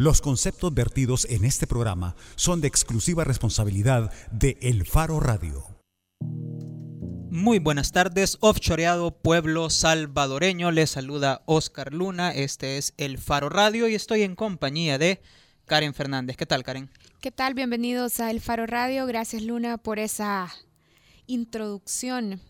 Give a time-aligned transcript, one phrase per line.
[0.00, 5.62] Los conceptos vertidos en este programa son de exclusiva responsabilidad de El Faro Radio.
[7.28, 10.70] Muy buenas tardes, offshoreado pueblo salvadoreño.
[10.70, 12.30] Les saluda Oscar Luna.
[12.30, 15.20] Este es El Faro Radio y estoy en compañía de
[15.66, 16.38] Karen Fernández.
[16.38, 16.88] ¿Qué tal, Karen?
[17.20, 17.52] ¿Qué tal?
[17.52, 19.04] Bienvenidos a El Faro Radio.
[19.04, 20.50] Gracias, Luna, por esa
[21.26, 22.40] introducción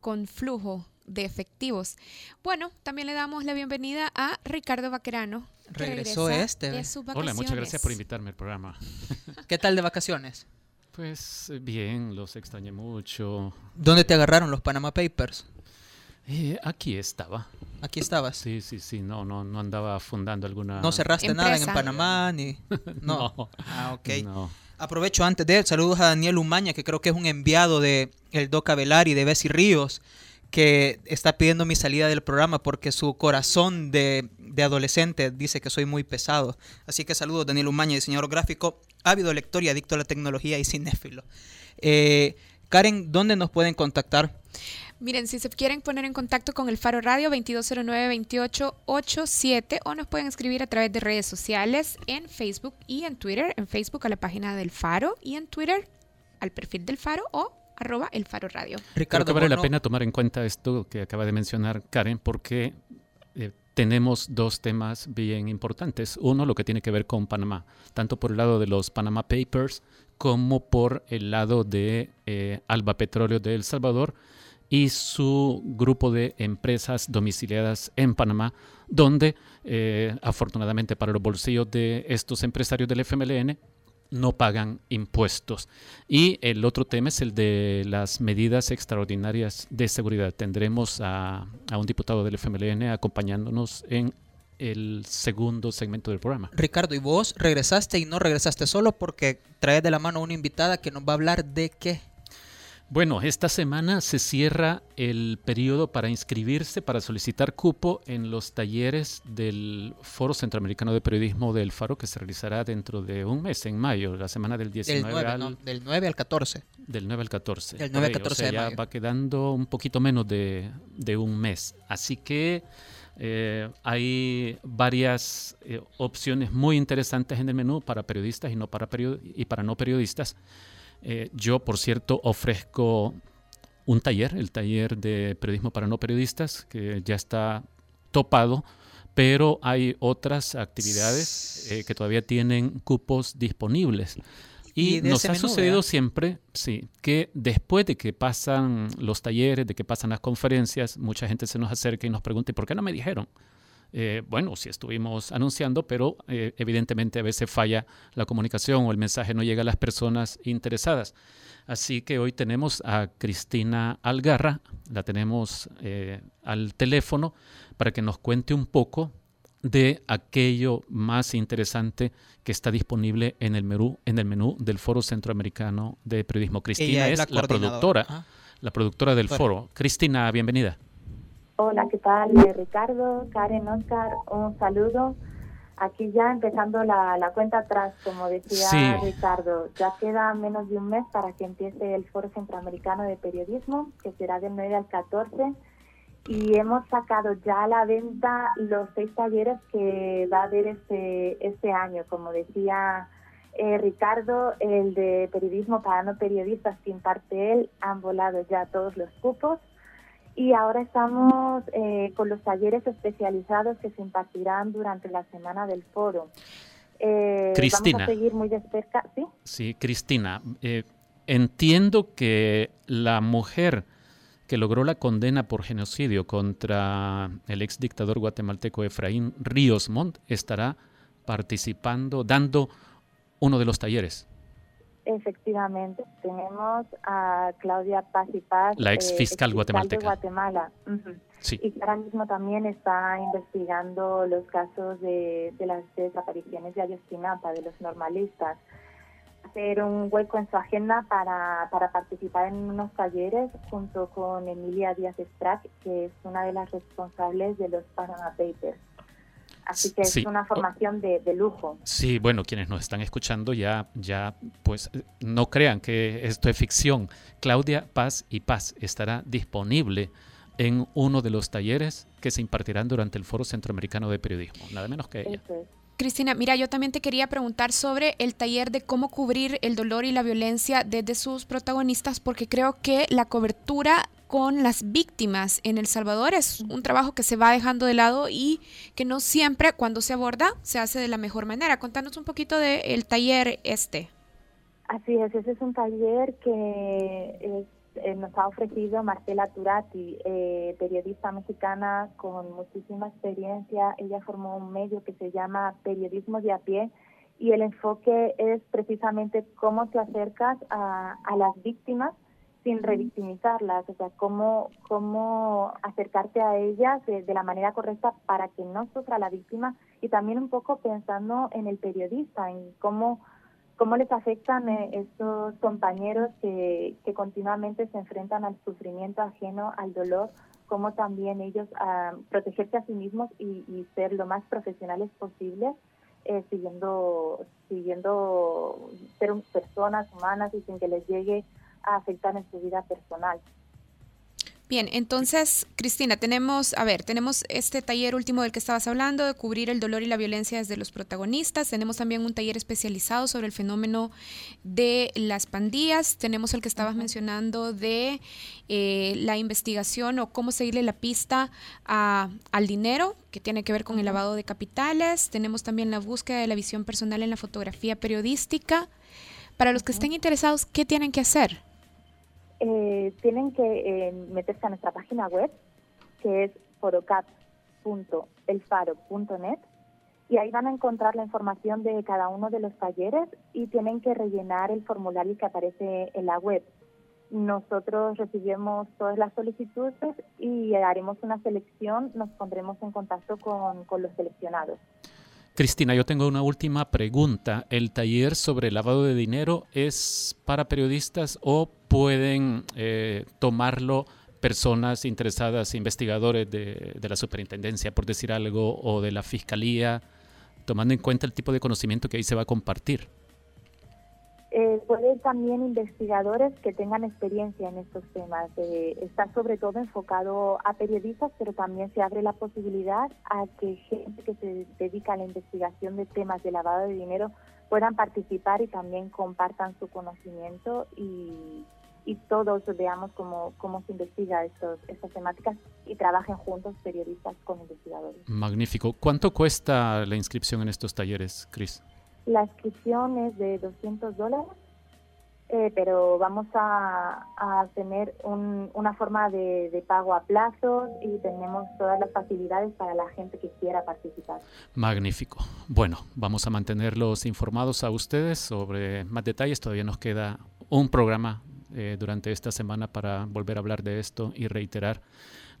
[0.00, 1.96] con flujo de efectivos.
[2.42, 6.82] Bueno, también le damos la bienvenida a Ricardo Vaquerano, Regresó este.
[7.14, 8.78] Hola, muchas gracias por invitarme al programa.
[9.48, 10.46] ¿Qué tal de vacaciones?
[10.92, 13.52] Pues eh, bien, los extrañé mucho.
[13.74, 15.44] ¿Dónde te agarraron los Panama Papers?
[16.28, 17.48] Eh, aquí estaba.
[17.82, 18.36] ¿Aquí estabas?
[18.36, 20.80] Sí, sí, sí, no, no, no andaba fundando alguna...
[20.80, 22.32] ¿No cerraste nada en Panamá?
[22.32, 22.56] ni
[23.02, 23.50] no.
[23.58, 24.50] Ah, ok.
[24.78, 28.48] Aprovecho antes de saludos a Daniel Umaña, que creo que es un enviado de el
[28.48, 30.00] Doca Velar y de Bessie Ríos,
[30.54, 34.30] que está pidiendo mi salida del programa porque su corazón de,
[34.62, 36.56] adolescente dice que soy muy pesado.
[36.86, 40.64] Así que saludos Daniel Umaña, diseñador gráfico, ávido lector y adicto a la tecnología y
[40.64, 41.24] cinéfilo.
[41.78, 42.36] Eh,
[42.68, 44.40] Karen, ¿dónde nos pueden contactar?
[45.00, 50.28] Miren, si se quieren poner en contacto con el Faro Radio 2209-2887 o nos pueden
[50.28, 53.54] escribir a través de redes sociales en Facebook y en Twitter.
[53.56, 55.88] En Facebook a la página del Faro y en Twitter
[56.38, 58.78] al perfil del Faro o arroba el faro radio.
[58.94, 62.18] Ricardo, Creo que vale la pena tomar en cuenta esto que acaba de mencionar Karen,
[62.18, 62.74] porque
[63.34, 66.18] eh, tenemos dos temas bien importantes.
[66.20, 69.26] Uno, lo que tiene que ver con Panamá, tanto por el lado de los Panama
[69.26, 69.82] Papers
[70.18, 74.14] como por el lado de eh, Alba Petróleo de El Salvador
[74.68, 78.54] y su grupo de empresas domiciliadas en Panamá,
[78.88, 83.58] donde eh, afortunadamente para los bolsillos de estos empresarios del FMLN
[84.14, 85.68] no pagan impuestos.
[86.08, 90.32] Y el otro tema es el de las medidas extraordinarias de seguridad.
[90.32, 94.14] Tendremos a, un diputado del FMLN acompañándonos en
[94.58, 96.48] el segundo segmento del programa.
[96.52, 100.32] Ricardo, ¿y vos regresaste y no regresaste solo porque traes de la mano a una
[100.32, 102.00] invitada que nos va a hablar de qué?
[102.90, 109.22] Bueno, esta semana se cierra el periodo para inscribirse, para solicitar cupo en los talleres
[109.24, 113.78] del Foro Centroamericano de Periodismo del Faro que se realizará dentro de un mes, en
[113.78, 116.62] mayo, la semana del 19 del 9, al, del 9 al 14.
[116.86, 117.76] Del 9 al 14.
[117.78, 120.70] Del 9 al 14 ya va quedando un poquito menos de,
[121.16, 121.74] un mes.
[121.88, 122.62] Así que
[123.16, 128.88] eh, hay varias eh, opciones muy interesantes en el menú para periodistas y, no para,
[129.34, 130.36] y para no periodistas.
[131.04, 133.14] Eh, yo, por cierto, ofrezco
[133.86, 137.62] un taller, el taller de periodismo para no periodistas, que ya está
[138.10, 138.64] topado,
[139.14, 144.16] pero hay otras actividades eh, que todavía tienen cupos disponibles.
[144.74, 149.84] Y, nos ha sucedido siempre, sí, que después de que pasan los talleres, de que
[149.84, 152.82] pasan las conferencias, mucha gente se nos acerca y nos pregunta, ¿y por qué no
[152.82, 153.28] me dijeron?
[153.96, 158.98] Eh, bueno, sí estuvimos anunciando, pero eh, evidentemente a veces falla la comunicación o el
[158.98, 161.14] mensaje no llega a las personas interesadas.
[161.68, 164.60] Así que hoy tenemos a Cristina Algarra,
[164.90, 167.34] la tenemos eh, al teléfono
[167.76, 169.12] para que nos cuente un poco
[169.62, 172.10] de aquello más interesante
[172.42, 176.64] que está disponible en el menú, en el menú del Foro Centroamericano de Periodismo.
[176.64, 178.26] Cristina es, la, productora, ah.
[178.60, 179.70] la productora del foro.
[179.72, 180.78] Cristina, bienvenida.
[181.56, 182.36] Hola, ¿qué tal?
[182.36, 185.14] Eh, Ricardo, Karen, Oscar, un saludo.
[185.76, 190.88] Aquí ya empezando la, la cuenta atrás, como decía Ricardo, ya queda menos de un
[190.88, 195.54] mes para que empiece el Foro Centroamericano de Periodismo, que será del 9 al 14,
[196.26, 201.46] y hemos sacado ya a la venta los seis talleres que va a haber este,
[201.46, 202.02] este año.
[202.08, 203.08] Como decía
[203.52, 208.96] eh, Ricardo, el de periodismo para no periodistas que imparte él, han volado ya todos
[208.96, 209.60] los cupos
[210.36, 215.82] y ahora estamos eh, con los talleres especializados que se impartirán durante la semana del
[215.82, 216.30] foro.
[216.98, 217.98] Eh, Cristina.
[217.98, 219.24] Vamos a seguir muy de cerca, ¿sí?
[219.44, 220.42] Sí, Cristina.
[220.62, 220.84] Eh,
[221.26, 223.84] entiendo que la mujer
[224.46, 230.76] que logró la condena por genocidio contra el ex dictador guatemalteco Efraín Ríos Montt estará
[231.24, 232.68] participando, dando
[233.40, 234.26] uno de los talleres.
[235.06, 240.70] Efectivamente, tenemos a Claudia Paz y Paz, la ex fiscal, de Guatemala.
[241.40, 241.60] sí.
[241.62, 247.78] Y ahora mismo también está investigando los casos de, las desapariciones de Ayotzinapa, de los
[247.82, 248.56] normalistas.
[249.44, 254.94] Hacer un hueco en su agenda para, para participar en unos talleres junto con Emilia
[254.94, 258.78] Díaz Strack, que es una de las responsables de los Panama Papers.
[259.66, 261.78] Así que es una formación de, lujo.
[261.84, 264.90] Sí, bueno, quienes nos están escuchando ya, ya, pues
[265.20, 267.08] no crean que esto es ficción.
[267.40, 270.10] Claudia Paz y Paz estará disponible
[270.58, 274.86] en uno de los talleres que se impartirán durante el Foro Centroamericano de Periodismo, nada
[274.88, 275.40] menos que ella.
[275.96, 280.04] Cristina, mira, yo también te quería preguntar sobre el taller de cómo cubrir el dolor
[280.04, 285.78] y la violencia desde sus protagonistas, porque creo que la cobertura con las víctimas en
[285.78, 288.58] El Salvador es un trabajo que se va dejando de lado y
[288.96, 291.78] que no siempre cuando se aborda se hace de la mejor manera.
[291.78, 294.08] Contanos un poquito del taller este.
[294.88, 297.64] Así es, ese es un taller que
[297.94, 303.94] eh, nos ha ofrecido Marcela Turati, eh, periodista mexicana con muchísima experiencia.
[303.98, 306.90] Ella formó un medio que se llama Periodismo de a pie
[307.38, 312.14] y el enfoque es precisamente cómo te acercas a, a las víctimas
[312.64, 318.64] sin revictimizarlas, o sea, cómo, cómo acercarte a ellas de, la manera correcta para que
[318.64, 323.20] no sufra la víctima y también un poco pensando en el periodista, en cómo,
[323.76, 329.92] cómo les afectan eh, estos compañeros que, que continuamente se enfrentan al sufrimiento ajeno, al
[329.92, 330.30] dolor,
[330.66, 335.76] cómo también ellos uh, protegerse a sí mismos y, ser lo más profesionales posibles.
[336.26, 338.88] Eh, siguiendo siguiendo
[339.18, 341.44] ser personas humanas y sin que les llegue
[341.86, 343.40] a afectar en su vida personal.
[344.66, 349.34] Bien, entonces, Cristina, tenemos, a ver, tenemos este taller último del que estabas hablando, de
[349.34, 351.68] cubrir el dolor y la violencia desde los protagonistas.
[351.68, 354.10] Tenemos también un taller especializado sobre el fenómeno
[354.62, 356.16] de las pandillas.
[356.16, 358.22] Tenemos el que estabas mencionando de
[358.70, 361.50] eh, la investigación o cómo seguirle la pista
[361.84, 365.28] al dinero, que tiene que ver con el lavado de capitales.
[365.28, 368.88] Tenemos también la búsqueda de la visión personal en la fotografía periodística.
[369.58, 371.63] Para los que estén interesados, ¿qué tienen que hacer?
[372.60, 375.50] Eh, tienen que eh, meterse a nuestra página web,
[376.22, 379.58] que es forocap.elfaro.net,
[380.28, 384.00] y ahí van a encontrar la información de cada uno de los talleres y tienen
[384.00, 386.64] que rellenar el formulario que aparece en la web.
[387.30, 389.94] Nosotros recibimos todas las solicitudes
[390.38, 394.78] y haremos una selección, nos pondremos en contacto con, con los seleccionados.
[395.56, 397.64] Cristina, yo tengo una última pregunta.
[397.70, 404.04] ¿El taller sobre lavado de dinero es para periodistas o pueden eh, tomarlo
[404.40, 410.02] personas interesadas, investigadores de, la superintendencia, por decir algo, o de la fiscalía,
[410.64, 413.06] tomando en cuenta el tipo de conocimiento que ahí se va a compartir?
[414.50, 414.80] Eh,
[415.24, 418.50] también investigadores que tengan experiencia en estos temas.
[418.58, 423.74] Eh, está sobre todo enfocado a periodistas, pero también se abre la posibilidad a que
[423.88, 427.32] gente que se dedica a la investigación de temas de lavado de dinero
[427.70, 431.64] puedan participar y también compartan su conocimiento y,
[432.04, 435.56] y todos veamos cómo, cómo se investiga estos, estas temáticas
[435.86, 438.20] y trabajen juntos periodistas con investigadores.
[438.28, 438.92] Magnífico.
[438.92, 441.82] ¿Cuánto cuesta la inscripción en estos talleres, Cris?
[442.26, 444.48] La inscripción es de 200 dólares,
[445.50, 447.26] eh, pero vamos a,
[447.74, 453.38] tener una forma de, pago a plazos y tenemos todas las facilidades para la gente
[453.38, 454.40] que quiera participar.
[454.74, 455.38] Magnífico.
[455.68, 459.60] Bueno, vamos a mantenerlos informados a ustedes sobre más detalles.
[459.60, 460.38] Todavía nos queda
[460.70, 461.42] un programa
[461.74, 465.02] eh, durante esta semana para volver a hablar de esto y reiterar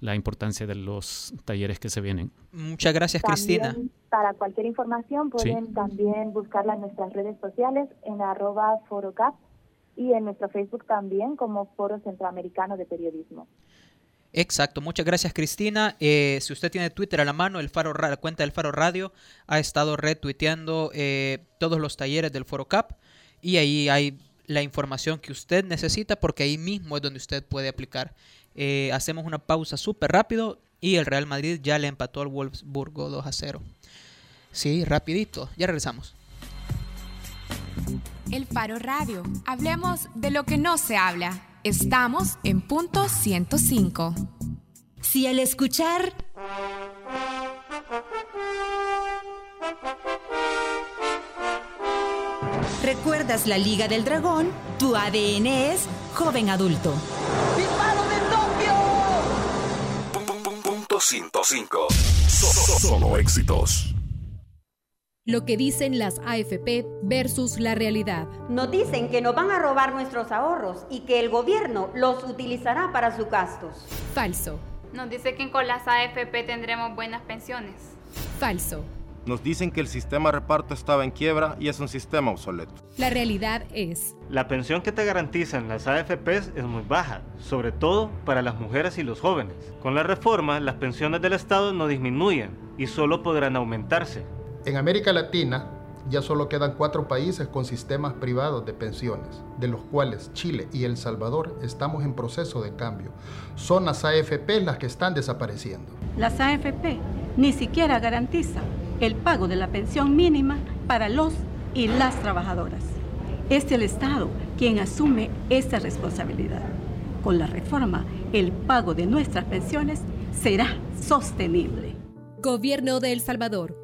[0.00, 2.30] la importancia de los talleres que se vienen.
[2.52, 3.76] Muchas gracias, Cristina.
[4.08, 9.34] Para cualquier información pueden también buscarla en nuestras redes sociales en arroba forocap
[9.96, 13.46] y en nuestro Facebook también como Foro Centroamericano de Periodismo.
[14.32, 15.96] Exacto, muchas gracias Cristina.
[16.00, 19.12] Eh, si usted tiene Twitter a la mano, el Faro, la cuenta del Faro Radio
[19.46, 22.94] ha estado retuiteando eh, todos los talleres del Foro Cap
[23.40, 27.68] y ahí hay la información que usted necesita porque ahí mismo es donde usted puede
[27.68, 28.14] aplicar
[28.54, 33.10] eh, hacemos una pausa súper rápido y el Real Madrid ya le empató al Wolfsburgo
[33.10, 33.62] 2 a 0.
[34.52, 35.48] Sí, rapidito.
[35.56, 36.14] Ya regresamos.
[38.30, 39.22] El Faro Radio.
[39.46, 41.40] Hablemos de lo que no se habla.
[41.62, 44.14] Estamos en punto 105.
[45.00, 46.12] Si al escuchar...
[52.82, 54.50] ¿Recuerdas la Liga del Dragón?
[54.78, 56.94] Tu ADN es joven adulto.
[61.04, 61.88] 105.
[62.80, 63.93] Solo éxitos.
[65.26, 68.28] Lo que dicen las AFP versus la realidad.
[68.50, 72.92] Nos dicen que nos van a robar nuestros ahorros y que el gobierno los utilizará
[72.92, 73.86] para sus gastos.
[74.12, 74.58] Falso.
[74.92, 77.72] Nos dice que con las AFP tendremos buenas pensiones.
[78.38, 78.84] Falso.
[79.24, 82.74] Nos dicen que el sistema de reparto estaba en quiebra y es un sistema obsoleto.
[82.98, 84.14] La realidad es...
[84.28, 88.98] La pensión que te garantizan las AFPs es muy baja, sobre todo para las mujeres
[88.98, 89.56] y los jóvenes.
[89.80, 94.26] Con la reforma, las pensiones del Estado no disminuyen y solo podrán aumentarse.
[94.66, 95.66] En América Latina,
[96.08, 100.84] ya solo quedan cuatro países con sistemas privados de pensiones, de los cuales Chile y
[100.84, 103.10] El Salvador estamos en proceso de cambio.
[103.56, 105.92] Son las AFP las que están desapareciendo.
[106.16, 106.98] Las AFP
[107.36, 108.64] ni siquiera garantizan
[109.00, 110.56] el pago de la pensión mínima
[110.86, 111.34] para los
[111.74, 112.82] y las trabajadoras.
[113.50, 116.62] Es el Estado quien asume esta responsabilidad.
[117.22, 120.00] Con la reforma, el pago de nuestras pensiones
[120.32, 120.68] será
[120.98, 121.96] sostenible.
[122.42, 123.83] Gobierno de El Salvador.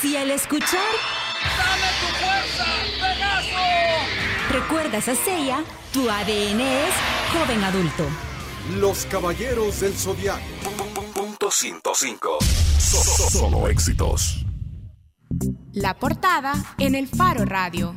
[0.00, 0.68] Si al escuchar.
[1.58, 2.64] ¡Dame tu fuerza,
[3.00, 4.52] Pegaso!
[4.52, 6.94] Recuerdas a Seiya, tu ADN es
[7.32, 8.04] joven adulto.
[8.76, 10.42] Los caballeros del zodiaco.
[11.14, 12.38] Punto 105.
[12.38, 14.44] Solo éxitos.
[15.72, 17.96] La portada en el Faro Radio.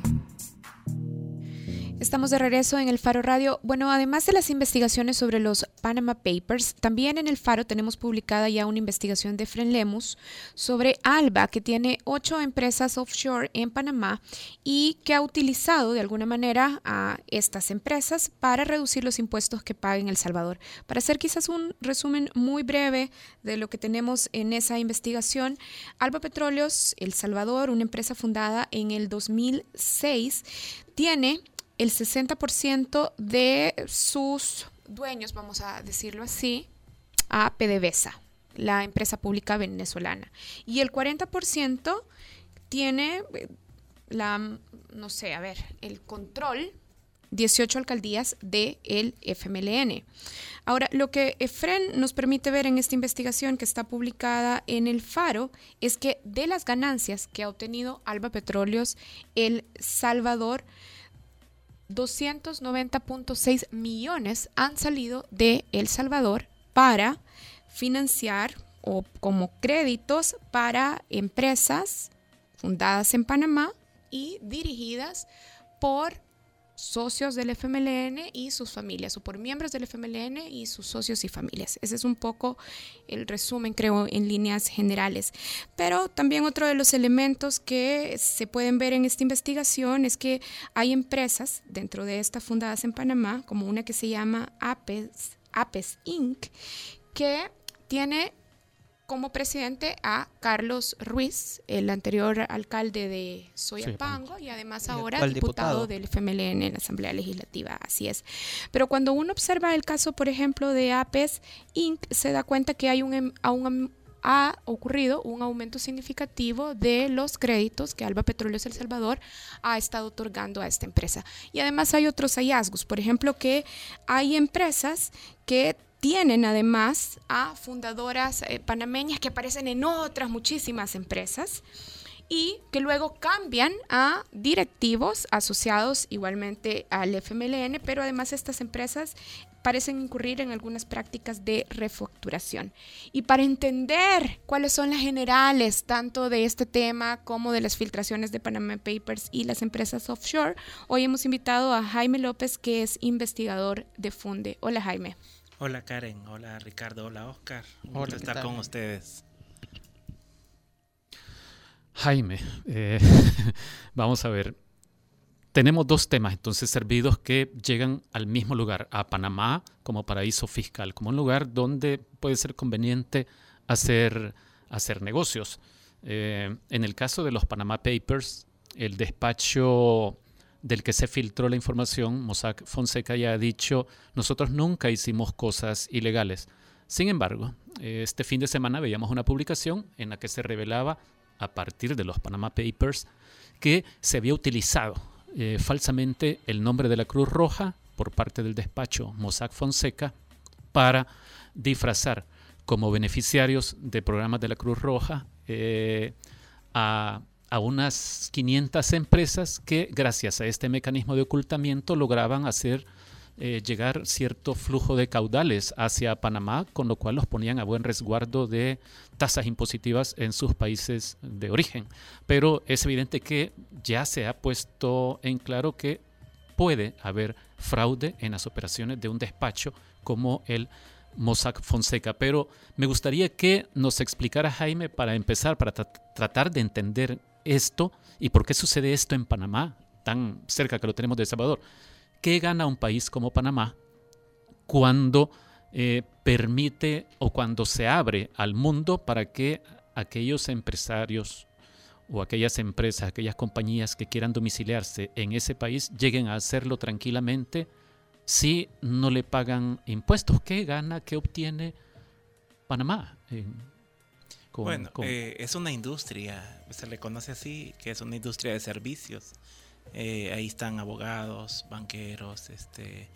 [2.01, 3.59] Estamos de regreso en el Faro Radio.
[3.61, 8.49] Bueno, además de las investigaciones sobre los Panama Papers, también en el Faro tenemos publicada
[8.49, 10.17] ya una investigación de Frenlemus
[10.55, 14.19] sobre Alba, que tiene ocho empresas offshore en Panamá
[14.63, 19.75] y que ha utilizado de alguna manera a estas empresas para reducir los impuestos que
[19.75, 20.57] paga en El Salvador.
[20.87, 23.11] Para hacer quizás un resumen muy breve
[23.43, 25.55] de lo que tenemos en esa investigación,
[25.99, 30.43] Alba Petróleos El Salvador, una empresa fundada en el 2006,
[30.95, 31.41] tiene
[31.81, 36.67] el 60% de sus dueños, vamos a decirlo así,
[37.27, 38.21] a PDVSA,
[38.55, 40.31] la empresa pública venezolana.
[40.67, 42.03] Y el 40%
[42.69, 43.47] tiene eh,
[44.09, 44.59] la,
[44.93, 46.71] no sé, a ver, el control
[47.31, 50.03] 18 alcaldías del el FMLN.
[50.65, 55.01] Ahora, lo que EFREN nos permite ver en esta investigación que está publicada en el
[55.01, 58.97] Faro es que de las ganancias que ha obtenido Alba Petróleos
[59.33, 60.63] El Salvador,
[61.93, 67.19] 290.6 millones han salido de El Salvador para
[67.67, 72.11] financiar o como créditos para empresas
[72.57, 73.71] fundadas en Panamá
[74.09, 75.27] y dirigidas
[75.79, 76.13] por
[76.81, 81.29] socios del FMLN y sus familias, o por miembros del FMLN y sus socios y
[81.29, 81.77] familias.
[81.81, 82.57] Ese es un poco
[83.07, 85.31] el resumen, creo, en líneas generales.
[85.75, 90.41] Pero también otro de los elementos que se pueden ver en esta investigación es que
[90.73, 95.99] hay empresas dentro de estas fundadas en Panamá, como una que se llama Apes, Apes
[96.03, 96.47] Inc.,
[97.13, 97.51] que
[97.87, 98.33] tiene
[99.11, 106.05] como presidente a Carlos Ruiz, el anterior alcalde de Soyapango y además ahora diputado, del
[106.05, 108.23] FMLN en la Asamblea Legislativa, así es.
[108.71, 111.41] Pero cuando uno observa el caso, por ejemplo, de APES
[111.73, 113.33] Inc., se da cuenta que hay un, em,
[114.23, 119.19] ha ocurrido un aumento significativo de los créditos que Alba Petróleos El Salvador
[119.61, 121.25] ha estado otorgando a esta empresa.
[121.51, 123.65] Y además hay otros hallazgos, por ejemplo, que
[124.07, 125.11] hay empresas
[125.45, 131.63] que tienen además a fundadoras eh, panameñas que aparecen en otras muchísimas empresas
[132.27, 139.15] y que luego cambian a directivos asociados igualmente al FMLN, pero además estas empresas
[139.61, 142.73] parecen incurrir en algunas prácticas de refacturación.
[143.11, 148.31] Y para entender cuáles son las generales tanto de este tema como de las filtraciones
[148.31, 150.55] de Panama Papers y las empresas offshore,
[150.87, 154.57] hoy hemos invitado a Jaime López, que es investigador de Funde.
[154.61, 155.15] Hola Jaime.
[155.63, 157.63] Hola Karen, hola Ricardo, hola Oscar.
[157.83, 159.23] Un estar con ustedes.
[161.93, 162.97] Jaime, eh,
[163.93, 164.57] vamos a ver.
[165.51, 170.95] Tenemos dos temas entonces servidos que llegan al mismo lugar, a Panamá como paraíso fiscal,
[170.95, 173.27] como un lugar donde puede ser conveniente
[173.67, 174.33] hacer,
[174.67, 175.59] hacer negocios.
[176.01, 180.20] Eh, en el caso de los Panama Papers, el despacho
[180.61, 185.87] del que se filtró la información, Mossack Fonseca ya ha dicho, nosotros nunca hicimos cosas
[185.91, 186.47] ilegales.
[186.87, 190.99] Sin embargo, este fin de semana veíamos una publicación en la que se revelaba,
[191.39, 193.07] a partir de los Panama Papers,
[193.59, 194.93] que se había utilizado
[195.35, 200.13] eh, falsamente el nombre de la Cruz Roja por parte del despacho Mossack Fonseca
[200.71, 201.07] para
[201.53, 202.25] disfrazar
[202.65, 206.13] como beneficiarios de programas de la Cruz Roja eh,
[206.73, 212.85] a a unas 500 empresas que gracias a este mecanismo de ocultamiento lograban hacer
[213.37, 217.83] eh, llegar cierto flujo de caudales hacia Panamá, con lo cual los ponían a buen
[217.83, 218.79] resguardo de
[219.17, 221.87] tasas impositivas en sus países de origen.
[222.25, 223.51] Pero es evidente que
[223.83, 226.01] ya se ha puesto en claro que
[226.55, 230.69] puede haber fraude en las operaciones de un despacho como el
[231.17, 237.19] Mossack Fonseca, pero me gustaría que nos explicara Jaime para empezar, para tratar de entender
[237.45, 241.27] esto y por qué sucede esto en Panamá, tan cerca que lo tenemos de El
[241.27, 241.59] Salvador.
[242.21, 243.75] ¿Qué gana un país como Panamá
[244.67, 245.31] cuando
[245.73, 249.61] eh, permite o cuando se abre al mundo para que
[249.95, 251.47] aquellos empresarios
[252.09, 257.67] o aquellas empresas, aquellas compañías que quieran domiciliarse en ese país lleguen a hacerlo tranquilamente
[258.25, 260.41] si no le pagan impuestos?
[260.41, 261.73] ¿Qué gana, qué obtiene
[262.67, 263.17] Panamá?
[264.53, 269.33] Bueno, eh, es una industria, se le conoce así, que es una industria de servicios.
[269.93, 273.09] Eh, ahí están abogados, banqueros, este,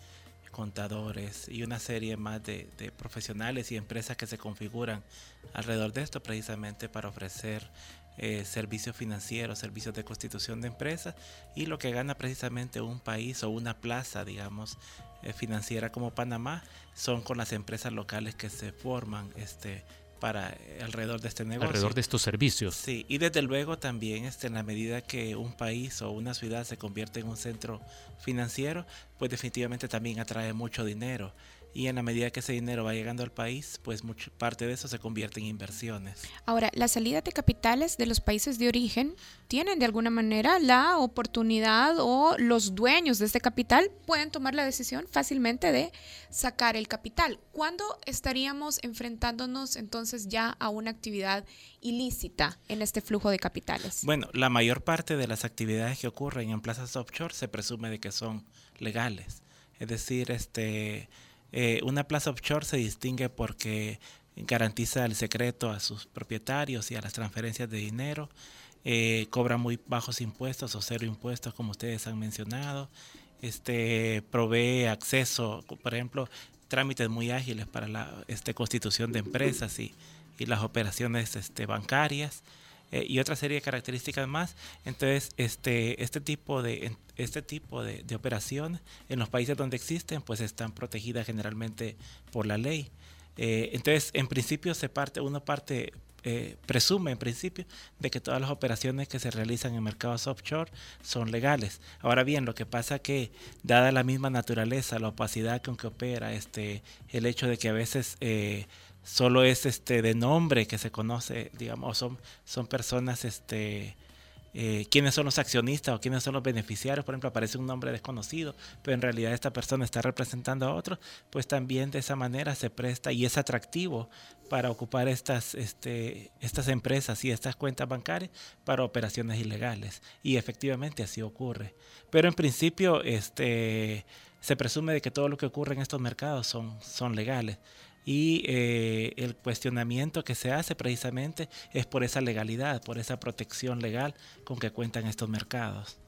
[0.56, 2.66] contadores y una serie más de,
[2.96, 5.04] profesionales y empresas que se configuran
[5.52, 7.70] alrededor de esto precisamente para ofrecer
[8.16, 11.14] eh, servicios financieros, servicios de constitución de empresas
[11.54, 14.78] y lo que gana precisamente un país o una plaza, digamos,
[15.22, 16.64] eh, financiera como Panamá
[16.94, 19.84] son con las empresas locales que se forman este,
[20.18, 21.68] para eh, alrededor de este negocio.
[21.68, 22.74] Alrededor de estos servicios.
[22.74, 26.64] Sí, y desde luego también este, en la medida que un país o una ciudad
[26.64, 27.80] se convierte en un centro
[28.20, 28.86] financiero,
[29.18, 31.32] pues definitivamente también atrae mucho dinero
[31.74, 34.72] y en la medida que ese dinero va llegando al país, pues mucha parte de
[34.72, 36.22] eso se convierte en inversiones.
[36.46, 39.14] Ahora, las salidas de capitales de los países de origen
[39.48, 44.64] tienen de alguna manera la oportunidad o los dueños de este capital pueden tomar la
[44.64, 45.92] decisión fácilmente de
[46.30, 47.40] sacar el capital.
[47.52, 51.44] ¿Cuándo estaríamos enfrentándonos entonces ya a una actividad
[51.80, 54.00] ilícita en este flujo de capitales?
[54.02, 58.00] Bueno, la mayor parte de las actividades que ocurren en plazas offshore se presume de
[58.00, 58.44] que son
[58.78, 59.42] legales.
[59.78, 61.08] Es decir, este
[61.52, 63.98] eh, una plaza offshore se distingue porque
[64.36, 68.28] garantiza el secreto a sus propietarios y a las transferencias de dinero,
[68.84, 72.90] eh, cobra muy bajos impuestos o cero impuestos como ustedes han mencionado,
[73.42, 76.28] este, provee acceso, por ejemplo,
[76.68, 79.94] trámites muy ágiles para la este, constitución de empresas y,
[80.38, 82.42] y las operaciones este, bancarias.
[82.96, 84.56] Eh, y otra serie de características más.
[84.86, 90.40] Entonces, este, este tipo de este tipo de, operaciones en los países donde existen, pues
[90.40, 91.96] están protegidas generalmente
[92.32, 92.90] por la ley.
[93.36, 95.92] Eh, entonces, en principio se parte, uno parte
[96.24, 97.66] eh, presume en principio
[97.98, 100.70] de que todas las operaciones que se realizan en mercados offshore
[101.02, 101.80] son legales.
[102.00, 103.30] Ahora bien, lo que pasa que
[103.62, 107.72] dada la misma naturaleza, la opacidad con que opera, este, el hecho de que a
[107.72, 108.16] veces
[109.06, 113.96] solo es este de nombre que se conoce, digamos, son, son personas, este,
[114.52, 117.92] eh, quiénes son los accionistas o quiénes son los beneficiarios, por ejemplo, aparece un nombre
[117.92, 120.98] desconocido, pero en realidad esta persona está representando a otro,
[121.30, 124.10] pues también de esa manera se presta y es atractivo
[124.50, 128.32] para ocupar estas, este, estas empresas y estas cuentas bancarias
[128.64, 130.02] para operaciones ilegales.
[130.24, 131.76] Y efectivamente así ocurre.
[132.10, 134.04] Pero en principio, este,
[134.40, 137.58] se presume de que todo lo que ocurre en estos mercados son, son legales
[138.06, 143.80] y eh, el cuestionamiento que se hace precisamente es por esa legalidad, por esa protección
[143.80, 144.14] legal
[144.44, 145.98] con que cuentan estos mercados.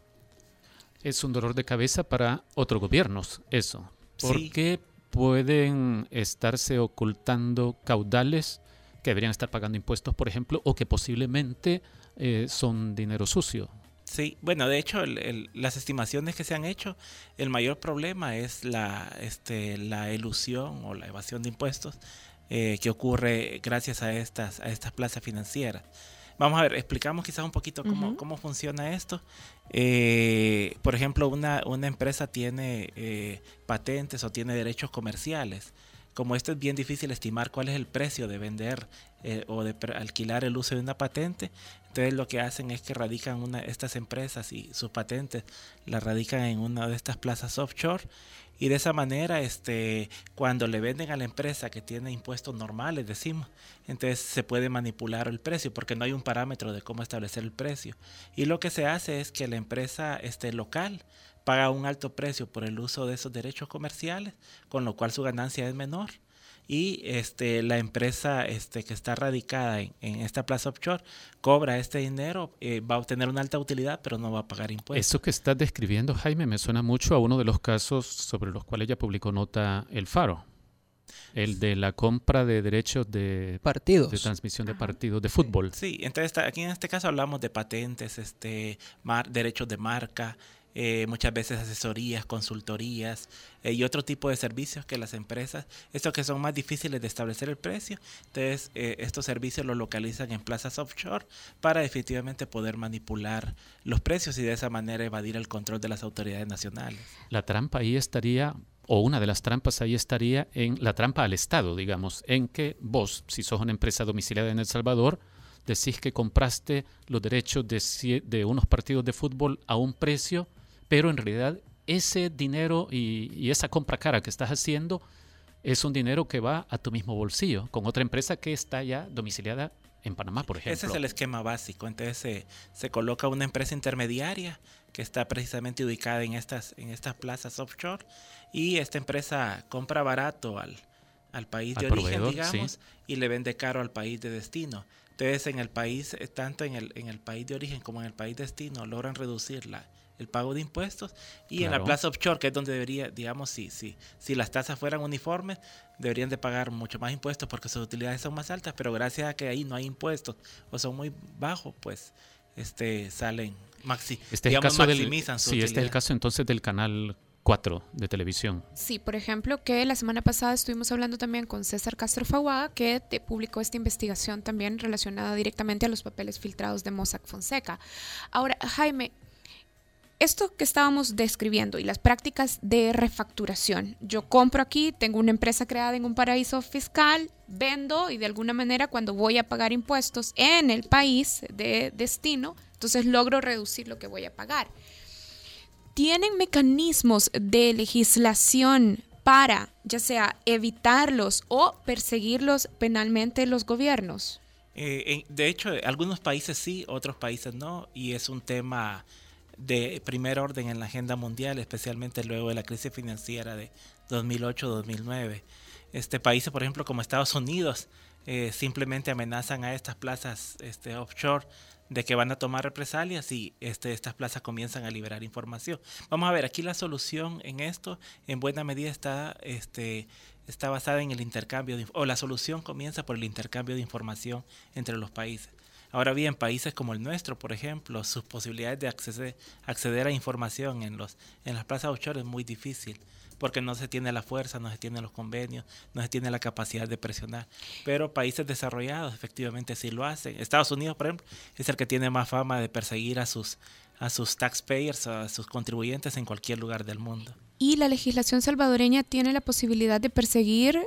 [1.02, 3.90] Es un dolor de cabeza para otros gobiernos, eso.
[4.20, 4.80] Porque
[5.10, 8.60] pueden estarse ocultando caudales
[9.02, 11.82] que deberían estar pagando impuestos, por ejemplo, o que posiblemente
[12.16, 13.68] eh, son dinero sucio.
[14.10, 16.96] Sí, bueno, de hecho, las estimaciones que se han hecho,
[17.36, 21.98] el mayor problema es la, este, la ilusión o la evasión de impuestos
[22.48, 25.82] eh, que ocurre gracias a estas, a estas plazas financieras.
[26.38, 29.20] Vamos a ver, explicamos quizás un poquito cómo, cómo funciona esto.
[29.70, 35.74] Eh, por ejemplo, una, una empresa tiene eh, patentes o tiene derechos comerciales
[36.14, 38.88] como esto es bien difícil estimar cuál es el precio de vender
[39.22, 41.50] eh, o de alquilar el uso de una patente,
[41.88, 45.44] entonces lo que hacen es que radican una, estas empresas y sus patentes
[45.86, 48.04] las radican en una de estas plazas offshore
[48.60, 53.06] y de esa manera este cuando le venden a la empresa que tiene impuestos normales
[53.06, 53.46] decimos
[53.88, 57.52] entonces se puede manipular el precio porque no hay un parámetro de cómo establecer el
[57.52, 57.96] precio.
[58.36, 61.02] Y lo que se hace es que la empresa este local
[61.48, 64.34] paga un alto precio por el uso de esos derechos comerciales,
[64.68, 66.10] con lo cual su ganancia es menor.
[66.66, 71.02] Y este, la empresa este, que está radicada en, esta plaza offshore
[71.40, 74.70] cobra este dinero, eh, va a obtener una alta utilidad, pero no va a pagar
[74.70, 75.06] impuestos.
[75.06, 78.64] Eso que estás describiendo, Jaime, me suena mucho a uno de los casos sobre los
[78.64, 80.44] cuales ya publicó nota El Faro.
[81.32, 85.72] El de la compra de derechos de partidos, de transmisión de partidos de fútbol.
[85.72, 90.36] Sí, entonces aquí en este caso hablamos de patentes, este, mar, derechos de marca,
[90.74, 93.28] eh, muchas veces asesorías, consultorías
[93.62, 97.06] eh, y otro tipo de servicios que las empresas, estos que son más difíciles de
[97.06, 101.26] establecer el precio, entonces eh, estos servicios los localizan en plazas offshore
[101.60, 103.54] para definitivamente poder manipular
[103.84, 107.00] los precios y de esa manera evadir el control de las autoridades nacionales.
[107.30, 108.54] La trampa ahí estaría
[108.86, 112.76] o una de las trampas ahí estaría en la trampa al Estado, digamos, en que
[112.80, 115.18] vos, si sos una empresa domiciliada en El Salvador,
[115.66, 120.48] decís que compraste los derechos de, de unos partidos de fútbol a un precio,
[120.88, 125.00] pero en realidad ese dinero y, y, esa compra cara que estás haciendo
[125.62, 129.06] es un dinero que va a tu mismo bolsillo, con otra empresa que está ya
[129.10, 129.72] domiciliada
[130.02, 130.74] en Panamá, por ejemplo.
[130.74, 131.86] Ese es el esquema básico.
[131.86, 134.60] Entonces se, se coloca una empresa intermediaria
[134.92, 138.04] que está precisamente ubicada en estas, en estas plazas offshore
[138.52, 140.76] y esta empresa compra barato al,
[141.32, 144.84] al país de origen, digamos, y le vende caro al país de destino.
[145.10, 148.06] Entonces, en el país, eh, tanto en el, en el país de origen como en
[148.06, 149.84] el país de destino, logran reducir la,
[150.18, 151.14] el pago de impuestos
[151.48, 154.78] y en la plaza offshore, que es donde debería, digamos, si, si, si las tasas
[154.78, 155.58] fueran uniformes,
[155.98, 159.34] deberían de pagar mucho más impuestos porque sus utilidades son más altas, pero gracias a
[159.34, 160.36] que ahí no hay impuestos
[160.70, 162.12] o son muy bajos, pues
[162.56, 163.54] este salen
[163.84, 167.16] maxi, este digamos, maximizan Sí, este es el caso entonces del canal
[167.48, 168.62] 4 de televisión.
[168.74, 173.00] Sí, por ejemplo, que la semana pasada estuvimos hablando también con César Castro Faguada, que
[173.00, 177.80] te publicó esta investigación también relacionada directamente a los papeles filtrados de Mossack Fonseca.
[178.32, 179.12] Ahora, Jaime,
[180.18, 183.96] esto que estábamos describiendo y las prácticas de refacturación.
[184.00, 188.52] Yo compro aquí, tengo una empresa creada en un paraíso fiscal, vendo y de alguna
[188.52, 193.98] manera cuando voy a pagar impuestos en el país de destino, entonces logro reducir lo
[193.98, 194.68] que voy a pagar.
[195.94, 204.40] ¿Tienen mecanismos de legislación para ya sea evitarlos o perseguirlos penalmente los gobiernos?
[204.74, 209.04] Eh, de hecho, algunos países sí, otros países no, y es un tema
[209.58, 213.70] de primer orden en la agenda mundial, especialmente luego de la crisis financiera de
[214.08, 215.42] 2008-2009.
[215.92, 217.88] Este países, por ejemplo, como Estados Unidos,
[218.26, 221.46] eh, simplemente amenazan a estas plazas este, offshore
[221.88, 225.80] de que van a tomar represalias y este, estas plazas comienzan a liberar información.
[226.10, 230.08] Vamos a ver, aquí la solución en esto en buena medida está, este,
[230.46, 234.44] está basada en el intercambio, o la solución comienza por el intercambio de información
[234.74, 235.50] entre los países.
[235.90, 240.96] Ahora bien, países como el nuestro, por ejemplo, sus posibilidades de acceder, a información en,
[240.96, 243.00] los, en las plazas offshore es muy difícil
[243.38, 246.40] porque no se tiene la fuerza, no se tienen los convenios, no se tiene la
[246.40, 247.46] capacidad de presionar.
[247.84, 250.38] Pero países desarrollados efectivamente sí lo hacen.
[250.40, 253.58] Estados Unidos, por ejemplo, es el que tiene más fama de perseguir a sus,
[253.98, 257.32] a sus taxpayers, a sus contribuyentes en cualquier lugar del mundo.
[257.58, 260.80] ¿Y la legislación salvadoreña tiene la posibilidad de perseguir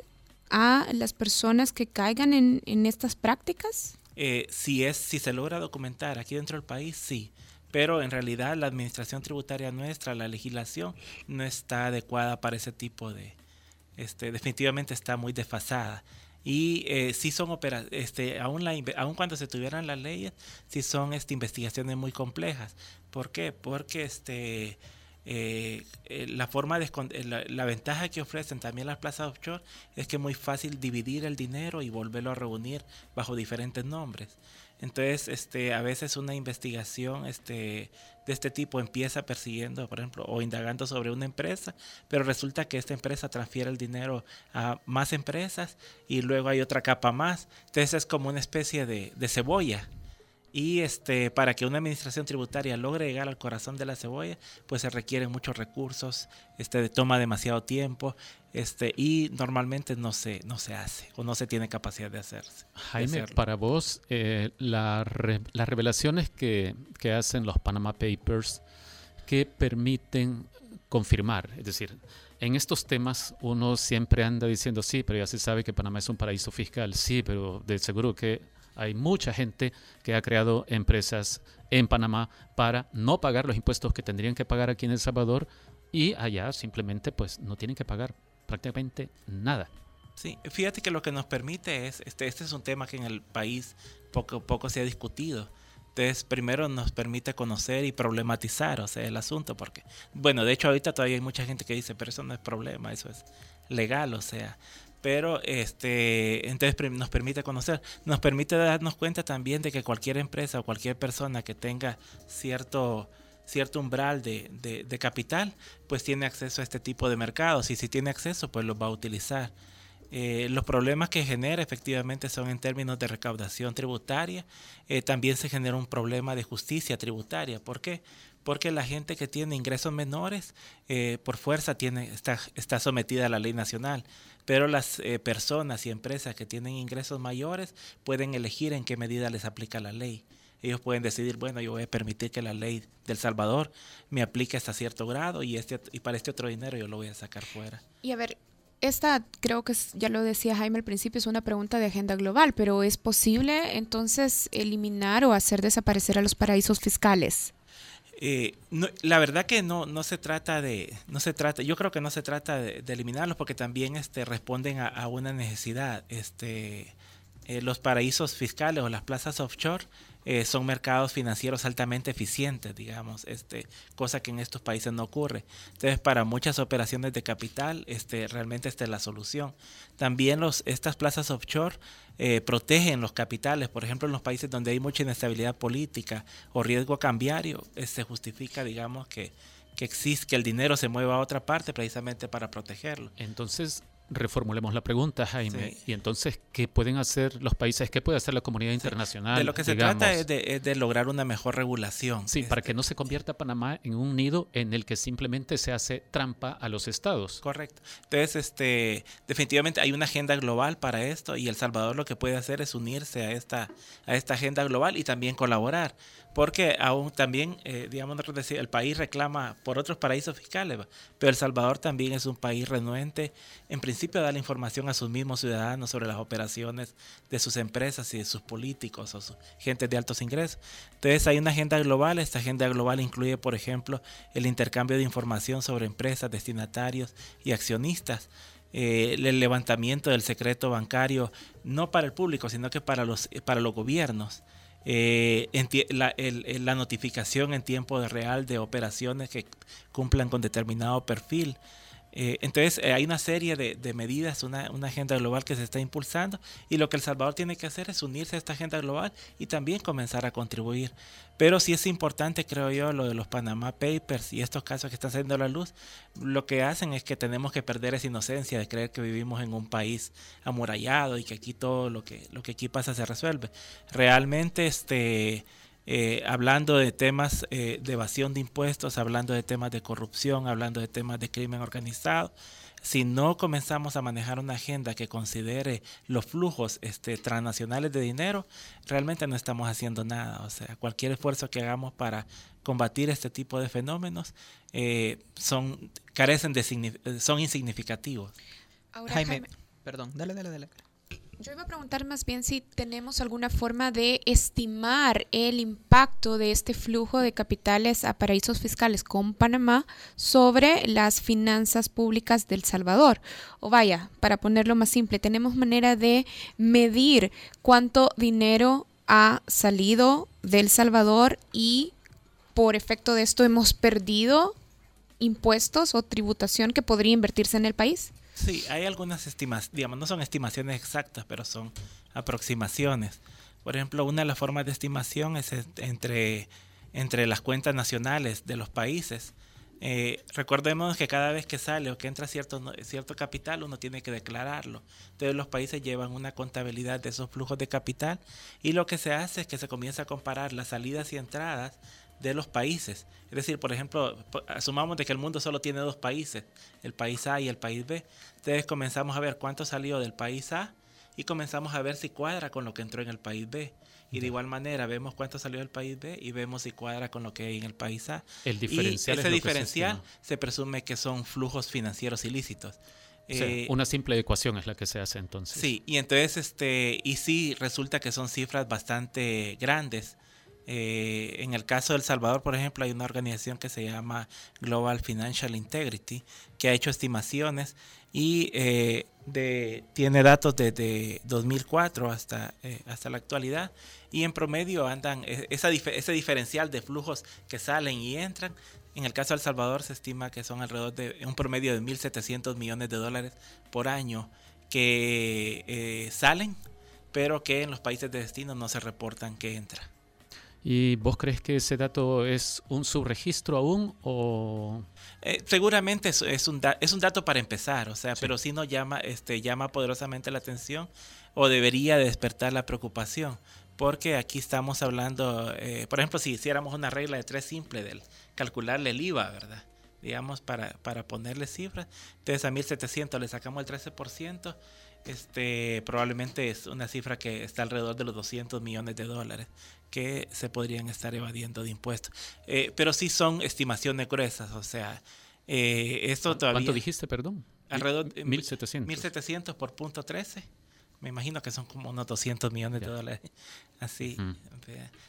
[0.49, 3.97] a las personas que caigan en, en estas prácticas?
[4.15, 7.31] Eh, si, es, si se logra documentar aquí dentro del país, sí.
[7.71, 10.93] Pero en realidad la administración tributaria nuestra, la legislación,
[11.27, 13.33] no está adecuada para ese tipo de...
[13.97, 16.03] Este, definitivamente está muy desfasada.
[16.43, 20.33] Y eh, sí son operaciones, este, aún, la, aún cuando se tuvieran las leyes,
[20.67, 22.75] sí son este, investigaciones muy complejas.
[23.11, 23.51] ¿Por qué?
[23.51, 24.79] Porque este,
[25.25, 29.61] eh, eh, la forma eh, la, ventaja que ofrecen también las plazas offshore
[29.95, 32.83] es que es muy fácil dividir el dinero y volverlo a reunir
[33.15, 34.29] bajo diferentes nombres.
[34.79, 37.91] Entonces, este, a veces una investigación este,
[38.25, 41.75] de este tipo empieza persiguiendo, por ejemplo, o indagando sobre una empresa,
[42.07, 46.81] pero resulta que esta empresa transfiere el dinero a más empresas y luego hay otra
[46.81, 47.47] capa más.
[47.67, 49.87] Entonces es como una especie de, de cebolla
[50.53, 54.37] y este, para que una administración tributaria logre llegar al corazón de la cebolla,
[54.67, 58.15] pues se requieren muchos recursos, este, toma demasiado tiempo,
[58.53, 62.65] este, y normalmente no se, no se hace o no se tiene capacidad de hacerse.
[62.73, 68.61] Jaime, para vos, eh, las revelaciones que, que hacen los Panama Papers
[69.25, 70.47] que permiten
[70.89, 71.97] confirmar, es decir,
[72.41, 76.09] en estos temas uno siempre anda diciendo, sí, pero ya se sabe que Panamá es
[76.09, 78.41] un paraíso fiscal, sí, pero de seguro que
[78.75, 84.03] hay mucha gente que ha creado empresas en Panamá para no pagar los impuestos que
[84.03, 85.47] tendrían que pagar aquí en El Salvador
[85.91, 89.69] y allá simplemente pues no tienen que pagar prácticamente nada.
[90.15, 93.03] Sí, fíjate que lo que nos permite es, este, este es un tema que en
[93.03, 93.75] el país
[94.11, 95.49] poco poco se ha discutido.
[95.89, 100.69] Entonces, primero nos permite conocer y problematizar, o sea, el asunto, porque, bueno, de hecho
[100.69, 103.25] ahorita todavía hay mucha gente que dice, pero eso no es problema, eso es
[103.67, 104.57] legal, o sea,
[105.01, 110.59] pero este entonces nos permite conocer, nos permite darnos cuenta también de que cualquier empresa
[110.59, 113.09] o cualquier persona que tenga cierto
[113.45, 114.49] cierto umbral de,
[114.87, 115.53] de, capital,
[115.87, 118.85] pues tiene acceso a este tipo de mercados y si tiene acceso, pues los va
[118.85, 119.51] a utilizar.
[120.13, 124.45] Eh, los problemas que genera efectivamente son en términos de recaudación tributaria.
[124.87, 127.59] Eh, también se genera un problema de justicia tributaria.
[127.59, 128.01] ¿Por qué?
[128.43, 130.55] Porque la gente que tiene ingresos menores,
[130.87, 134.03] eh, por fuerza, tiene, está, está sometida a la ley nacional
[134.45, 137.73] pero las eh, personas y empresas que tienen ingresos mayores
[138.03, 140.25] pueden elegir en qué medida les aplica la ley.
[140.61, 143.71] ellos pueden decidir, bueno, yo voy a permitir que la ley del Salvador
[144.09, 147.07] me aplique hasta cierto grado y, este, y para este otro dinero yo lo voy
[147.07, 147.81] a sacar fuera.
[148.01, 148.37] Y a ver,
[148.81, 152.53] esta creo que ya lo decía Jaime al principio, es una pregunta de agenda global,
[152.53, 157.53] pero ¿es posible entonces eliminar o hacer desaparecer a los paraísos fiscales?
[158.23, 158.53] Eh,
[159.01, 162.11] la verdad que no, no se trata de, no se trata, yo creo que no
[162.11, 166.03] se trata de, eliminarlos porque también este, responden a, una necesidad.
[166.07, 166.93] Este,
[167.45, 169.85] eh, los paraísos fiscales o las plazas offshore
[170.25, 175.43] eh, son mercados financieros altamente eficientes, digamos, este, cosa que en estos países no ocurre.
[175.73, 179.53] Entonces, para muchas operaciones de capital, este, realmente esta es la solución.
[179.97, 181.77] También los, estas plazas offshore
[182.17, 186.61] eh, protegen los capitales, por ejemplo, en los países donde hay mucha inestabilidad política o
[186.61, 189.33] riesgo cambiario, se este, justifica, digamos, que,
[189.75, 193.11] que existe, que el dinero se mueva a otra parte precisamente para protegerlo.
[193.17, 195.77] Entonces, reformulemos la pregunta, Jaime.
[195.87, 197.89] Y entonces, ¿qué pueden hacer los países?
[197.89, 199.37] ¿Qué puede hacer la comunidad internacional?
[199.37, 202.27] De lo que se trata es de, lograr una mejor regulación.
[202.27, 205.71] Sí, para que no se convierta Panamá en un nido en el que simplemente se
[205.71, 207.39] hace trampa a los estados.
[207.39, 207.81] Correcto.
[208.03, 212.35] Entonces, este, definitivamente hay una agenda global para esto y El Salvador lo que puede
[212.35, 213.69] hacer es unirse a esta,
[214.05, 215.95] a esta agenda global y también colaborar
[216.33, 218.17] porque aún también, eh, digamos,
[218.51, 220.79] el país reclama por otros paraísos fiscales,
[221.19, 223.33] pero El Salvador también es un país renuente,
[223.67, 226.95] en principio, a dar información a sus mismos ciudadanos sobre las operaciones
[227.29, 230.59] de sus empresas y de sus políticos o sus gente de altos ingresos.
[230.93, 234.01] Entonces hay una agenda global, esta agenda global incluye, por ejemplo,
[234.33, 237.13] el intercambio de información sobre empresas, destinatarios
[237.43, 238.29] y accionistas.
[238.73, 241.29] Eh, el levantamiento del secreto bancario,
[241.65, 244.43] no para el público, sino que para los, para los gobiernos
[244.85, 245.49] eh,
[245.89, 249.45] la, la, notificación en tiempo real de operaciones que
[249.91, 251.57] cumplan con determinado perfil.
[252.13, 255.79] Eh, entonces eh, hay una serie de, medidas, una, una, agenda global que se está
[255.79, 259.13] impulsando y lo que El Salvador tiene que hacer es unirse a esta agenda global
[259.39, 260.91] y también comenzar a contribuir.
[261.37, 264.95] Pero sí es importante, creo yo, lo de los Panama Papers y estos casos que
[264.95, 265.73] están saliendo a la luz,
[266.21, 269.53] lo que hacen es que tenemos que perder esa inocencia de creer que vivimos en
[269.53, 270.11] un país
[270.43, 273.49] amurallado y que aquí todo lo que, lo que aquí pasa se resuelve.
[273.91, 275.45] Realmente, este
[275.93, 280.79] eh, hablando de temas eh, de evasión de impuestos, hablando de temas de corrupción, hablando
[280.79, 282.33] de temas de crimen organizado.
[282.81, 288.47] Si no comenzamos a manejar una agenda que considere los flujos este, transnacionales de dinero,
[288.87, 290.41] realmente no estamos haciendo nada.
[290.45, 292.25] O sea, cualquier esfuerzo que hagamos para
[292.63, 294.33] combatir este tipo de fenómenos
[294.71, 298.31] eh, son carecen de son insignificativos.
[299.09, 299.41] Jaime,
[299.83, 300.69] perdón, dale, dale, dale.
[301.41, 306.51] Yo iba a preguntar más bien si tenemos alguna forma de estimar el impacto de
[306.51, 313.21] este flujo de capitales a paraísos fiscales con Panamá sobre las finanzas públicas del Salvador.
[313.59, 316.27] O vaya, para ponerlo más simple, tenemos manera de
[316.57, 317.31] medir
[317.63, 321.91] cuánto dinero ha salido del Salvador y
[322.53, 324.53] por efecto de esto hemos perdido
[325.17, 328.11] impuestos o tributación que podría invertirse en el país.
[328.33, 331.71] Sí, hay algunas estimaciones, digamos, no son estimaciones exactas, pero son
[332.13, 333.19] aproximaciones.
[333.63, 336.49] Por ejemplo, una de las formas de estimación es entre,
[336.93, 339.33] entre las cuentas nacionales de los países.
[339.83, 344.03] Eh, recordemos que cada vez que sale o que entra cierto, cierto capital, uno tiene
[344.03, 344.83] que declararlo.
[345.13, 348.19] Entonces los países llevan una contabilidad de esos flujos de capital
[348.61, 351.79] y lo que se hace es que se comienza a comparar las salidas y entradas
[352.21, 353.07] de los países.
[353.25, 356.43] Es decir, por ejemplo, asumamos de que el mundo solo tiene dos países,
[356.83, 358.05] el país A y el país B.
[358.37, 360.73] Entonces comenzamos a ver cuánto salió del país A
[361.15, 363.73] y comenzamos a ver si cuadra con lo que entró en el país B.
[364.13, 367.23] Y de igual manera vemos cuánto salió del país B y vemos si cuadra con
[367.23, 368.25] lo que hay en el país A.
[368.43, 372.79] El diferencial y ese diferencial se, presume que son flujos financieros ilícitos.
[373.29, 375.61] Eh, una simple ecuación es la que se hace entonces.
[375.61, 380.17] Sí, y entonces este y sí resulta que son cifras bastante grandes
[380.73, 384.29] eh, en el caso de El Salvador, por ejemplo, hay una organización que se llama
[384.61, 386.23] Global Financial Integrity,
[386.57, 387.75] que ha hecho estimaciones
[388.13, 389.05] y eh,
[389.91, 393.73] tiene datos desde 2004 hasta, eh, hasta la actualidad.
[394.11, 398.55] Y en promedio andan esa, ese diferencial de flujos que salen y entran.
[398.95, 401.81] En el caso de El Salvador se estima que son alrededor de un promedio de
[401.81, 403.33] 1.700 millones de dólares
[403.71, 404.29] por año
[404.69, 406.55] que salen,
[407.11, 409.91] pero que en los países de destino no se reportan que entra.
[410.63, 414.83] ¿Y vos crees que ese dato es un subregistro aún o...?
[415.23, 418.67] Eh, seguramente es, es, un es un dato para empezar, o sea, pero sí nos
[418.67, 420.87] llama, este, llama poderosamente la atención
[421.33, 423.39] o debería despertar la preocupación,
[423.75, 428.03] porque aquí estamos hablando, eh, por ejemplo, si hiciéramos una regla de tres simple del
[428.35, 429.63] calcularle el IVA, ¿verdad?
[430.03, 431.87] Digamos, para, para ponerle cifras,
[432.19, 434.55] entonces a 1.700 le sacamos el 13%,
[435.05, 439.47] este, probablemente es una cifra que está alrededor de los 200 millones de dólares
[439.91, 442.11] que se podrían estar evadiendo de impuestos.
[442.47, 445.03] Eh, pero sí son estimaciones gruesas, o sea,
[445.47, 446.59] eh, esto todavía...
[446.59, 447.43] ¿Cuánto dijiste, perdón?
[447.69, 448.85] Alrededor de 1.700.
[448.87, 450.43] 1.700 por punto 13.
[451.01, 453.31] Me imagino que son como unos 200 millones de dólares.
[453.79, 454.17] Así.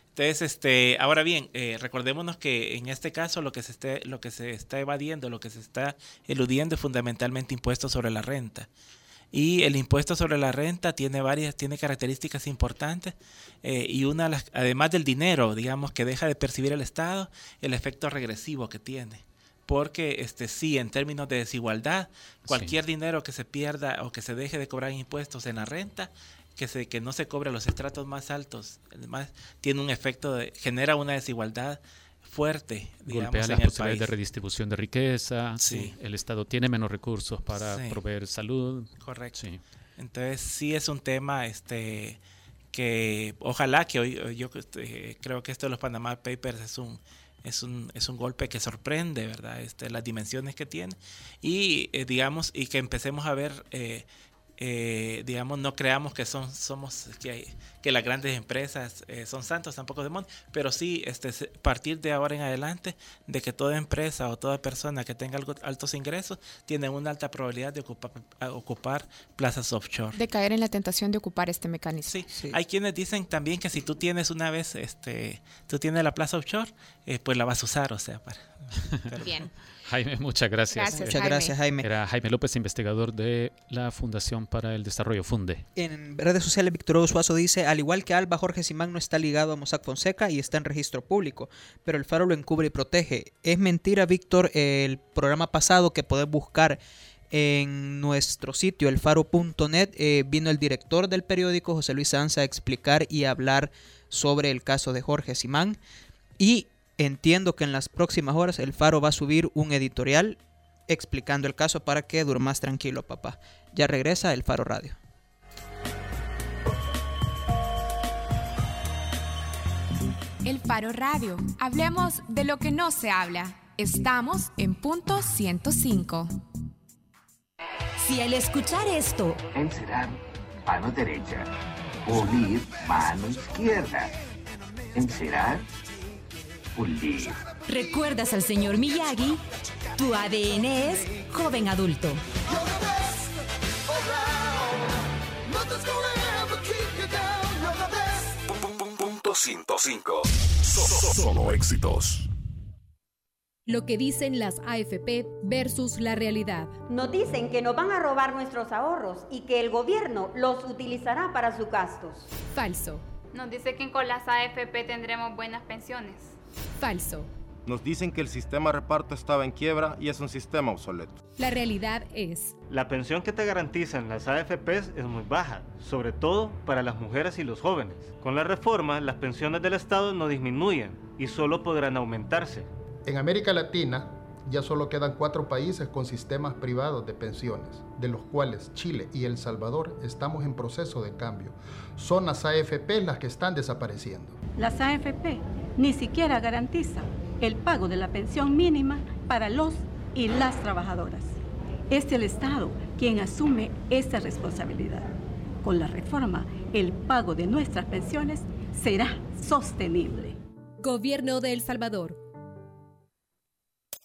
[0.08, 4.20] Entonces, este, ahora bien, eh, recordémonos que en este caso lo que se esté, lo
[4.20, 8.68] que se está evadiendo, lo que se está eludiendo es fundamentalmente impuestos sobre la renta.
[9.32, 13.14] Y el impuesto sobre la renta tiene varias, tiene características importantes
[13.62, 17.30] eh, y una, además del dinero, digamos, que deja de percibir el Estado,
[17.62, 19.24] el efecto regresivo que tiene.
[19.64, 22.10] Porque este, sí, en términos de desigualdad,
[22.46, 26.10] cualquier dinero que se pierda o que se deje de cobrar impuestos en la renta,
[26.54, 29.30] que, se, que no se cobre a los estratos más altos, además
[29.62, 31.80] tiene un efecto, de, genera una desigualdad
[32.32, 32.88] fuerte.
[33.04, 35.54] Digamos, Golpea las posibilidades de redistribución de riqueza.
[35.58, 35.94] Sí.
[36.00, 38.86] El Estado tiene menos recursos para proveer salud.
[39.04, 39.46] Correcto.
[39.98, 42.18] Entonces sí es un tema este
[42.70, 46.98] que ojalá que hoy yo este, creo que esto de los Panama Papers es un
[47.44, 49.60] es un, es un golpe que sorprende, ¿verdad?
[49.60, 50.94] Este, las dimensiones que tiene
[51.42, 54.06] y eh, digamos y que empecemos a ver eh,
[54.58, 59.74] eh, digamos, no creamos que son, somos, que, que las grandes empresas eh, son santos,
[59.74, 62.94] tampoco demonios, pero sí, este, partir de ahora en adelante,
[63.26, 67.72] de que toda empresa o toda persona que tenga altos ingresos tiene una alta probabilidad
[67.72, 68.12] de ocupar,
[68.50, 70.16] ocupar plazas offshore.
[70.16, 72.22] De caer en la tentación de ocupar este mecanismo.
[72.26, 76.14] Sí, hay quienes dicen también que si tú tienes una vez, este, tú tienes la
[76.14, 76.70] plaza offshore,
[77.06, 78.38] eh, pues la vas a usar, o sea, para...
[79.24, 79.50] Bien.
[79.92, 81.00] Jaime, muchas gracias.
[81.00, 81.82] muchas gracias, Jaime.
[81.84, 85.66] Era Jaime López, investigador de la Fundación para el Desarrollo Funde.
[85.76, 89.18] En redes sociales, Víctor Hugo Suazo dice, al igual que Alba, Jorge Simán no está
[89.18, 91.50] ligado a Mossack Fonseca y está en registro público,
[91.84, 93.34] pero el Faro lo encubre y protege.
[93.42, 96.78] Es mentira, Víctor, el programa pasado que podés buscar
[97.30, 103.06] en nuestro sitio, elfaro.net, eh, vino el director del periódico, José Luis Sanza, a explicar
[103.10, 103.70] y hablar
[104.08, 105.76] sobre el caso de Jorge Simán.
[106.38, 106.68] Y
[107.04, 110.38] Entiendo que en las próximas horas el Faro va a subir un editorial
[110.86, 113.40] explicando el caso para que durmas tranquilo, papá.
[113.74, 114.94] Ya regresa el Faro Radio.
[120.44, 121.38] El Faro Radio.
[121.58, 123.52] Hablemos de lo que no se habla.
[123.78, 126.28] Estamos en punto 105.
[128.06, 130.08] Si al escuchar esto, encerar
[130.64, 131.42] mano derecha,
[132.06, 134.08] unir mano izquierda,
[137.68, 139.36] ¿Recuerdas al señor Miyagi?
[139.98, 142.08] Tu ADN es joven adulto.
[148.98, 150.22] Punto 105.
[151.14, 152.28] Solo éxitos.
[153.64, 156.66] Lo que dicen las AFP versus la realidad.
[156.88, 161.32] Nos dicen que nos van a robar nuestros ahorros y que el gobierno los utilizará
[161.32, 162.26] para sus gastos.
[162.54, 162.98] Falso.
[163.34, 166.31] Nos dice que con las AFP tendremos buenas pensiones.
[166.80, 167.24] Falso.
[167.64, 171.12] Nos dicen que el sistema de reparto estaba en quiebra y es un sistema obsoleto.
[171.38, 172.56] La realidad es...
[172.70, 177.38] La pensión que te garantizan las AFPs es muy baja, sobre todo para las mujeres
[177.38, 177.94] y los jóvenes.
[178.20, 182.64] Con la reforma, las pensiones del Estado no disminuyen y solo podrán aumentarse.
[183.06, 184.10] En América Latina,
[184.50, 189.24] ya solo quedan cuatro países con sistemas privados de pensiones, de los cuales Chile y
[189.24, 191.52] El Salvador estamos en proceso de cambio.
[191.96, 194.32] Son las AFP las que están desapareciendo.
[194.58, 195.40] Las AFP
[195.76, 197.04] ni siquiera garantizan
[197.40, 199.74] el pago de la pensión mínima para los
[200.14, 201.22] y las trabajadoras.
[201.90, 205.02] Es el Estado quien asume esta responsabilidad.
[205.64, 210.36] Con la reforma, el pago de nuestras pensiones será sostenible.
[210.82, 212.21] Gobierno de El Salvador.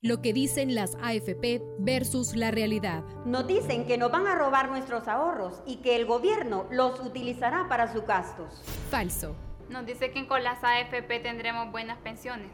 [0.00, 3.02] Lo que dicen las AFP versus la realidad.
[3.24, 7.66] Nos dicen que nos van a robar nuestros ahorros y que el gobierno los utilizará
[7.68, 8.62] para sus gastos.
[8.90, 9.34] Falso.
[9.68, 12.52] Nos dice que con las AFP tendremos buenas pensiones.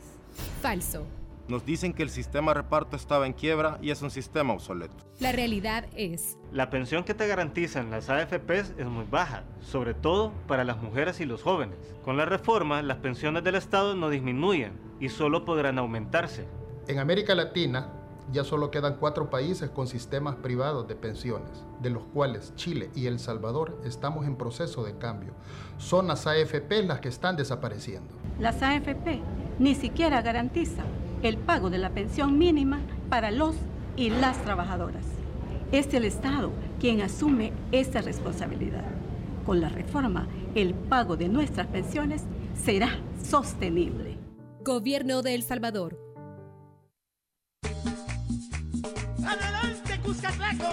[0.63, 1.07] Falso.
[1.47, 4.95] Nos dicen que el sistema de reparto estaba en quiebra y es un sistema obsoleto.
[5.21, 6.39] La realidad es...
[6.51, 11.21] La pensión que te garantizan las AFPs es muy baja, sobre todo para las mujeres
[11.21, 11.77] y los jóvenes.
[12.07, 16.47] Con la reforma, las pensiones del Estado no disminuyen y solo podrán aumentarse.
[16.87, 17.89] En América Latina,
[18.31, 23.07] ya solo quedan cuatro países con sistemas privados de pensiones, de los cuales Chile y
[23.07, 25.33] El Salvador estamos en proceso de cambio.
[25.79, 28.15] Son las AFP las que están desapareciendo.
[28.39, 29.21] Las AFP
[29.59, 30.83] ni siquiera garantiza
[31.23, 33.55] el pago de la pensión mínima para los
[33.97, 35.07] y las trabajadoras.
[35.73, 38.85] Es el Estado quien asume esta responsabilidad.
[39.47, 42.25] Con la reforma, el pago de nuestras pensiones
[42.55, 44.19] será sostenible.
[44.63, 46.04] Gobierno de El Salvador.
[49.27, 50.71] ¡Adelante, Cuscatlaco!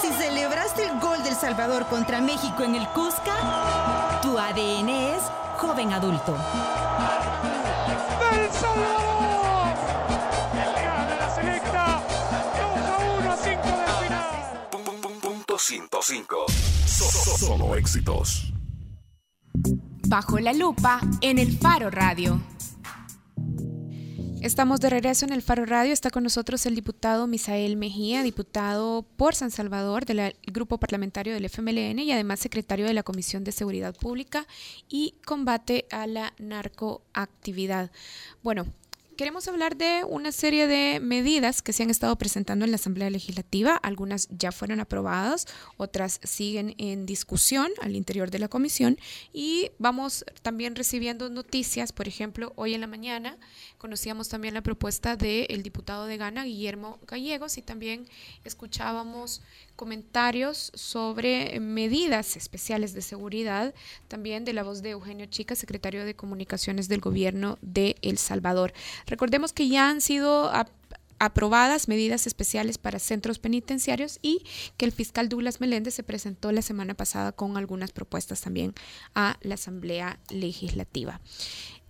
[0.00, 5.22] Si celebraste el gol del Salvador contra México en el Cusca, tu ADN es
[5.58, 6.32] joven adulto.
[8.32, 9.74] ¡Del Salvador!
[10.54, 12.02] ¡Gana la selecta!
[12.58, 15.20] 2 a 1 a 5 del final.
[15.20, 16.46] Punto 105.
[17.38, 18.49] Solo éxitos.
[20.10, 22.42] Bajo la lupa en el Faro Radio.
[24.42, 25.92] Estamos de regreso en el Faro Radio.
[25.92, 31.44] Está con nosotros el diputado Misael Mejía, diputado por San Salvador del Grupo Parlamentario del
[31.44, 34.48] FMLN y además secretario de la Comisión de Seguridad Pública
[34.88, 37.92] y Combate a la Narcoactividad.
[38.42, 38.66] Bueno,
[39.20, 43.10] queremos hablar de una serie de medidas que se han estado presentando en la Asamblea
[43.10, 43.76] Legislativa.
[43.76, 45.46] Algunas ya fueron aprobadas,
[45.76, 48.96] otras siguen en discusión al interior de la comisión
[49.30, 51.92] y vamos también recibiendo noticias.
[51.92, 53.36] Por ejemplo, hoy en la mañana
[53.76, 58.06] conocíamos también la propuesta del diputado de Gana, Guillermo Gallegos, y también
[58.44, 59.42] escuchábamos
[59.80, 63.72] comentarios sobre medidas especiales de seguridad,
[64.08, 68.74] también de la voz de Eugenio Chica, secretario de Comunicaciones del Gobierno de El Salvador.
[69.06, 70.52] Recordemos que ya han sido
[71.18, 74.44] aprobadas medidas especiales para centros penitenciarios y
[74.76, 78.74] que el fiscal Douglas Meléndez se presentó la semana pasada con algunas propuestas también
[79.14, 81.22] a la Asamblea Legislativa.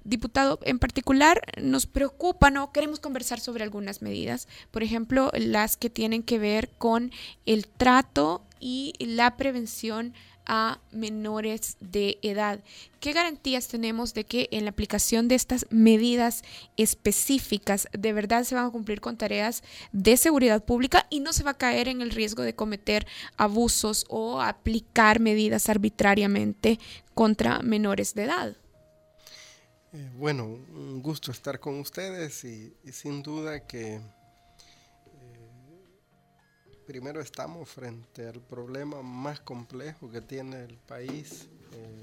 [0.05, 2.72] Diputado, en particular nos preocupa, ¿no?
[2.72, 7.12] Queremos conversar sobre algunas medidas, por ejemplo, las que tienen que ver con
[7.44, 10.14] el trato y la prevención
[10.46, 12.61] a menores de edad.
[12.98, 16.42] ¿Qué garantías tenemos de que en la aplicación de estas medidas
[16.76, 21.44] específicas de verdad se van a cumplir con tareas de seguridad pública y no se
[21.44, 26.80] va a caer en el riesgo de cometer abusos o aplicar medidas arbitrariamente
[27.14, 28.57] contra menores de edad?
[29.93, 34.01] Eh, bueno, un gusto estar con ustedes y, sin duda que eh,
[36.86, 41.49] primero estamos frente al problema más complejo que tiene el país.
[41.72, 42.03] Eh,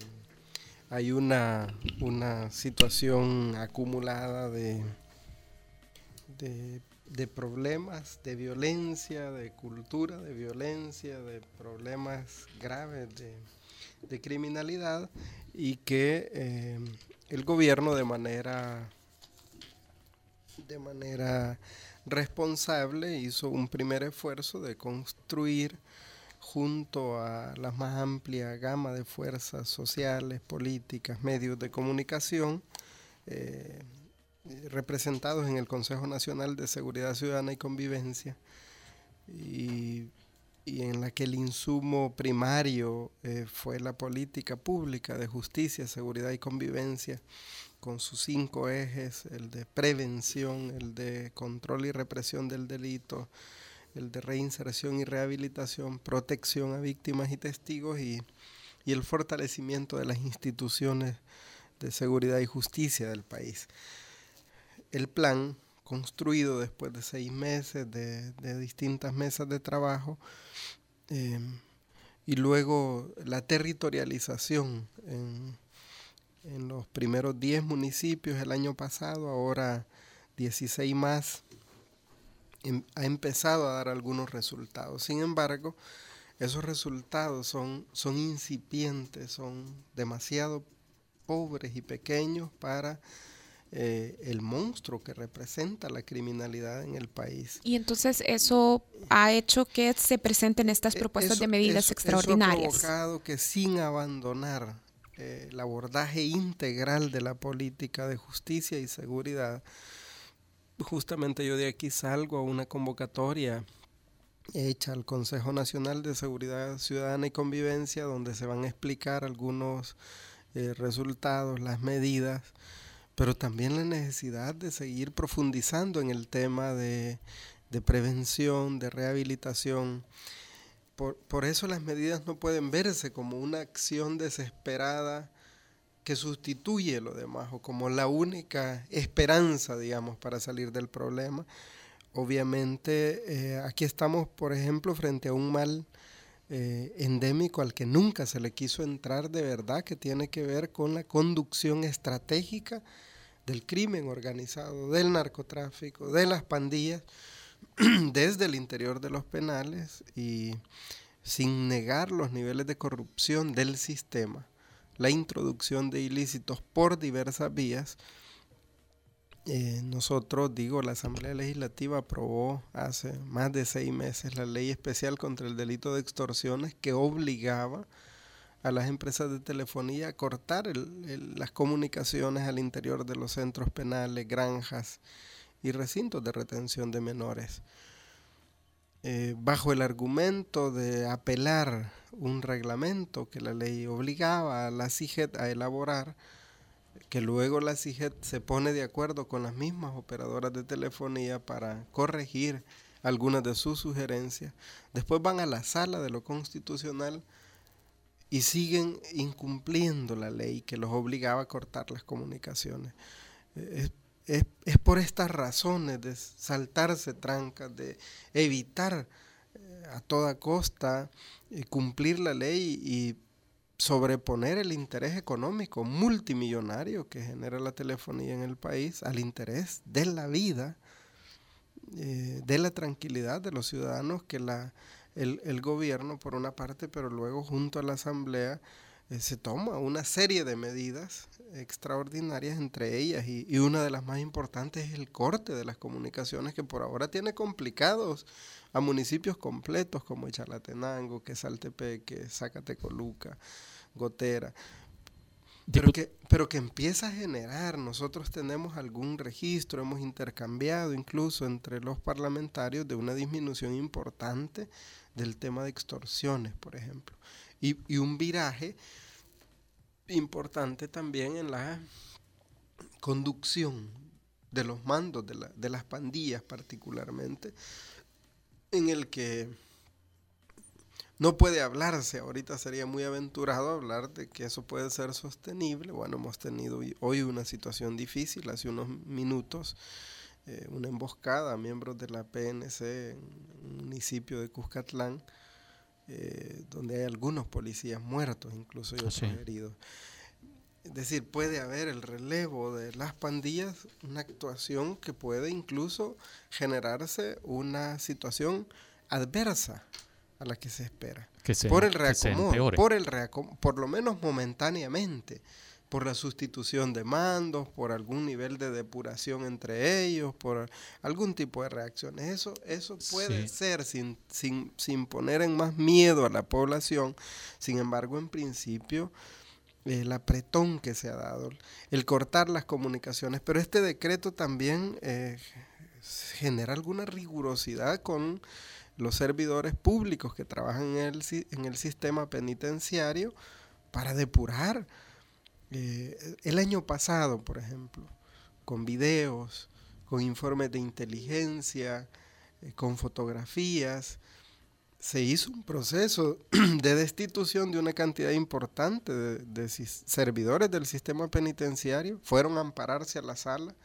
[0.90, 4.84] hay una, una, situación acumulada de,
[6.38, 13.34] de, problemas, de violencia, de cultura de violencia, de problemas graves de,
[14.10, 15.10] de criminalidad
[15.54, 16.76] y que
[17.30, 18.90] el gobierno de manera
[20.68, 21.60] de manera
[22.06, 25.78] responsable hizo un primer esfuerzo de construir
[26.40, 32.64] junto a la más amplia gama de fuerzas sociales, políticas, medios de comunicación,
[33.26, 33.84] eh,
[34.70, 38.38] representados en el Consejo Nacional de Seguridad Ciudadana y Convivencia,
[39.28, 40.10] y
[40.68, 46.32] y en la que el insumo primario eh, fue la política pública de justicia, seguridad
[46.32, 47.22] y convivencia,
[47.80, 53.30] con sus cinco ejes, el de prevención, el de control y represión del delito,
[53.96, 58.22] el de reinserción y rehabilitación, protección a víctimas y testigos y,
[58.86, 61.18] el fortalecimiento de las instituciones
[61.82, 63.68] de seguridad y justicia del país.
[64.92, 65.58] El plan,
[65.88, 70.18] construido después de seis meses de, de distintas mesas de trabajo,
[71.10, 71.60] Em,
[72.26, 75.58] y luego la territorialización en,
[76.68, 79.86] los primeros 10 municipios el año pasado, ahora
[80.38, 81.44] 16 más,
[82.64, 85.04] em, ha empezado a dar algunos resultados.
[85.04, 85.76] Sin embargo,
[86.40, 90.64] esos resultados son, son incipientes, son demasiado
[91.26, 93.02] pobres y pequeños para
[93.74, 97.60] eh, el monstruo que representa la criminalidad en el país.
[97.66, 102.76] Y entonces eso ha hecho que se presenten estas eh, propuestas de medidas extraordinarias.
[102.76, 104.74] Eso ha provocado que sin abandonar
[105.18, 109.62] eh, el abordaje integral de la política de justicia y seguridad,
[110.80, 113.66] justamente yo de aquí salgo a una convocatoria
[114.54, 119.98] hecha al Consejo Nacional de Seguridad Ciudadana y Convivencia, donde se van a explicar algunos
[120.54, 122.42] resultados, las medidas
[123.18, 127.18] pero también la necesidad de seguir profundizando en el tema de,
[127.84, 130.06] prevención, de rehabilitación.
[130.96, 135.32] Por, por, eso las medidas no pueden verse como una acción desesperada
[136.04, 141.44] que sustituye lo demás o como la única esperanza, digamos, para salir del problema.
[142.14, 145.88] Obviamente, eh, aquí estamos, por ejemplo, frente a un mal
[146.50, 150.72] eh, endémico al que nunca se le quiso entrar de verdad, que tiene que ver
[150.72, 152.84] con la conducción estratégica
[153.48, 157.02] del crimen organizado, del narcotráfico, de las pandillas,
[158.14, 160.54] desde el interior de los penales y
[161.24, 164.46] sin negar los niveles de corrupción del sistema,
[164.98, 167.98] la introducción de ilícitos por diversas vías,
[169.46, 175.18] eh, nosotros, digo, la Asamblea Legislativa aprobó hace más de seis meses la ley especial
[175.18, 177.88] contra el delito de extorsiones que obligaba
[178.72, 185.00] las empresas de telefonía a cortar las comunicaciones al interior de los centros penales, granjas
[185.64, 187.62] y recintos de retención de menores.
[189.04, 195.38] Eh, bajo el argumento de apelar un reglamento que la ley obligaba a la CIGET
[195.38, 196.16] a elaborar,
[197.10, 201.86] que luego la CIGET se pone de acuerdo con las mismas operadoras de telefonía para
[201.92, 202.64] corregir
[203.04, 204.54] algunas de sus sugerencias.
[204.94, 207.24] Después van a la sala de lo constitucional
[208.30, 212.94] y siguen incumpliendo la ley que los obligaba a cortar las comunicaciones.
[213.56, 213.92] Es,
[214.84, 217.98] por estas razones de saltarse trancas, de
[218.34, 219.08] evitar
[219.56, 221.10] eh, a toda costa
[221.50, 223.16] eh, cumplir la ley y
[223.78, 230.06] sobreponer el interés económico multimillonario que genera la telefonía en el país al interés de
[230.06, 230.76] la vida,
[231.96, 234.74] eh, de la tranquilidad de los ciudadanos que la,
[235.18, 238.62] el, gobierno por una parte, pero luego junto a la asamblea
[239.10, 244.04] eh, se toma una serie de medidas extraordinarias entre ellas y, y, una de las
[244.06, 248.26] más importantes es el corte de las comunicaciones que por ahora tiene complicados
[248.74, 253.38] a municipios completos como Chalatenango, que Saltepeque, Zacatecoluca,
[253.96, 254.54] Gotera.
[255.70, 261.82] Pero que, pero que empieza a generar, nosotros tenemos algún registro, hemos intercambiado incluso entre
[261.82, 264.70] los parlamentarios de una disminución importante
[265.18, 267.18] del tema de extorsiones, por ejemplo,
[267.60, 268.76] y, un viraje
[270.08, 271.80] importante también en la
[273.02, 273.90] conducción
[274.52, 277.54] de los mandos de, la, de las pandillas particularmente,
[278.72, 279.50] en el que
[281.20, 285.92] no puede hablarse, ahorita sería muy aventurado hablar de que eso puede ser sostenible.
[285.92, 289.76] Bueno, hemos tenido hoy una situación difícil, hace unos minutos,
[290.48, 292.82] eh, una emboscada a miembros de la PNC
[293.12, 293.20] en
[293.64, 295.22] un municipio de Cuscatlán,
[296.08, 299.74] eh, donde hay algunos policías muertos, incluso y otros heridos.
[300.86, 306.16] Es decir, puede haber el relevo de las pandillas, una actuación que puede incluso
[306.50, 308.68] generarse una situación
[309.10, 309.84] adversa
[310.40, 311.28] a la que se espera.
[311.68, 313.06] por el reacomodo, por el
[313.60, 315.42] por lo menos momentáneamente,
[315.90, 320.70] por la sustitución de mandos, por algún nivel de depuración entre ellos, por
[321.02, 322.26] algún tipo de reacciones.
[322.26, 327.16] Eso, eso puede ser sin, sin, sin poner en más miedo a la población.
[327.58, 329.12] Sin embargo, en principio,
[329.86, 331.50] el apretón que se ha dado,
[331.92, 335.38] el cortar las comunicaciones, pero este decreto también eh,
[336.34, 338.42] genera alguna rigurosidad con
[338.98, 343.34] los servidores públicos que trabajan en el, en el sistema penitenciario
[343.92, 344.86] para depurar.
[345.72, 348.04] Eh, el año pasado, por ejemplo,
[348.66, 349.70] con videos,
[350.06, 352.08] con informes de inteligencia,
[352.62, 354.20] eh, con fotografías,
[355.00, 356.40] se hizo un proceso
[356.82, 363.20] de destitución de una cantidad importante de, de servidores del sistema penitenciario, fueron a ampararse
[363.20, 363.76] a la sala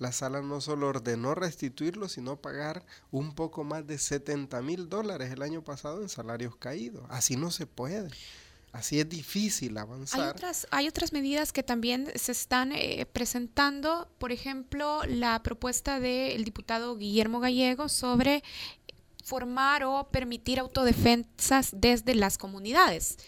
[0.00, 5.30] la sala no solo ordenó restituirlo, sino pagar un poco más de 70 mil dólares
[5.30, 7.04] el año pasado en salarios caídos.
[7.10, 8.08] Así no se puede.
[8.72, 10.20] Así es difícil avanzar.
[10.20, 15.98] Hay otras, hay otras medidas que también se están eh, presentando, por ejemplo, la propuesta
[15.98, 18.44] del diputado Guillermo Gallego sobre
[19.24, 23.18] formar o permitir autodefensas desde las comunidades.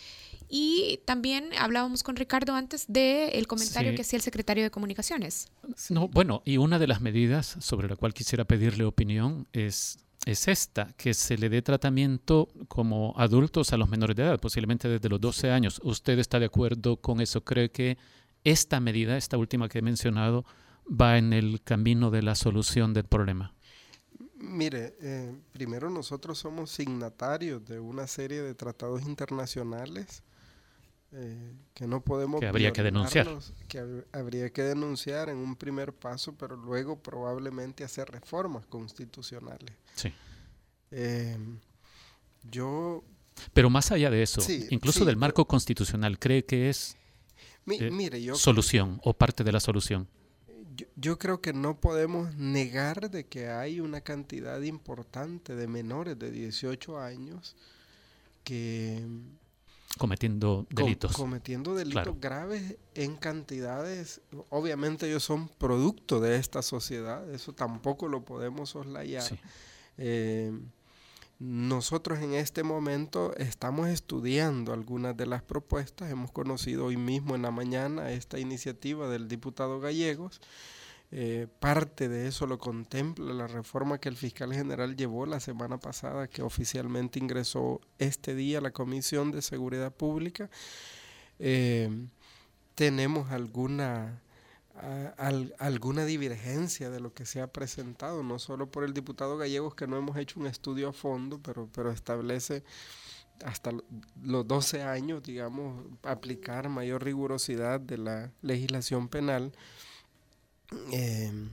[0.54, 5.48] Y también hablábamos con Ricardo antes del comentario que hacía el secretario de Comunicaciones.
[5.88, 10.48] No, bueno, y una de las medidas sobre la cual quisiera pedirle opinión es es
[10.48, 15.08] esta, que se le dé tratamiento como adultos a los menores de edad, posiblemente desde
[15.08, 15.80] los 12 años.
[15.82, 17.42] ¿Usted está de acuerdo con eso?
[17.42, 17.98] ¿Cree que
[18.44, 20.44] esta medida, esta última que he mencionado,
[20.88, 23.54] va en el camino de la solución del problema?
[24.36, 30.22] Mire, eh, primero nosotros somos signatarios de una serie de tratados internacionales
[31.14, 32.40] eh, que no podemos...
[32.40, 33.28] Que habría que denunciar.
[33.68, 39.74] Que habría que denunciar en un primer paso, pero luego probablemente hacer reformas constitucionales.
[39.94, 40.12] Sí.
[40.90, 41.36] Eh,
[42.50, 43.04] yo...
[43.52, 46.96] Pero más allá de eso, incluso del marco constitucional, ¿cree que es
[47.66, 50.08] eh, solución o parte de la solución?
[50.76, 56.18] Yo, yo, creo que no podemos negar de que hay una cantidad importante de menores
[56.18, 57.56] de 18 años
[58.44, 59.06] que
[59.98, 61.12] cometiendo delitos.
[61.12, 64.20] cometiendo delitos graves en cantidades,
[64.50, 69.24] obviamente ellos son producto de esta sociedad, eso tampoco lo podemos soslayar.
[69.98, 70.52] Eh,
[71.38, 77.42] nosotros en este momento estamos estudiando algunas de las propuestas, hemos conocido hoy mismo en
[77.42, 80.40] la mañana esta iniciativa del diputado Gallegos,
[81.14, 85.78] eh, parte de eso lo contempla la reforma que el fiscal general llevó la semana
[85.78, 90.48] pasada, que oficialmente ingresó este día a la Comisión de Seguridad Pública.
[91.38, 91.90] Eh,
[92.74, 94.22] tenemos alguna,
[95.58, 99.86] alguna divergencia de lo que se ha presentado, no solo por el diputado Gallegos, que
[99.86, 102.64] no hemos hecho un estudio a fondo, pero, pero establece
[103.44, 103.70] hasta
[104.22, 109.52] los 12 años, digamos, aplicar mayor rigurosidad de la legislación penal
[110.90, 111.50] Em,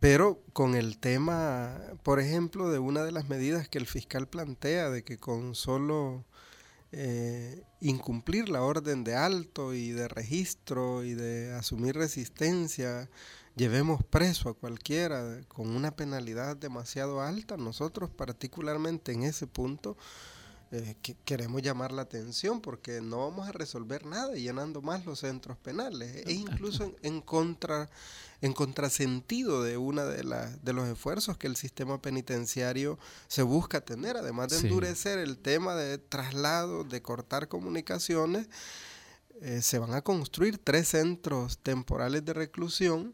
[0.00, 4.90] pero con el tema, por ejemplo, de una de las medidas que el fiscal plantea,
[4.90, 6.24] de que con solo
[6.90, 13.08] eh, incumplir la orden de alto y de registro y de asumir resistencia,
[13.56, 19.96] llevemos preso a cualquiera con una penalidad demasiado alta, nosotros particularmente en ese punto
[20.74, 25.20] eh, que queremos llamar la atención porque no vamos a resolver nada llenando más los
[25.20, 26.26] centros penales.
[26.26, 27.90] E incluso en, contra
[28.40, 30.22] en contrasentido de una de,
[30.62, 32.98] de los esfuerzos que el sistema penitenciario
[33.28, 38.48] se busca tener, además de endurecer el tema de traslado, de cortar comunicaciones,
[39.42, 43.12] eh, se van a construir tres centros temporales de reclusión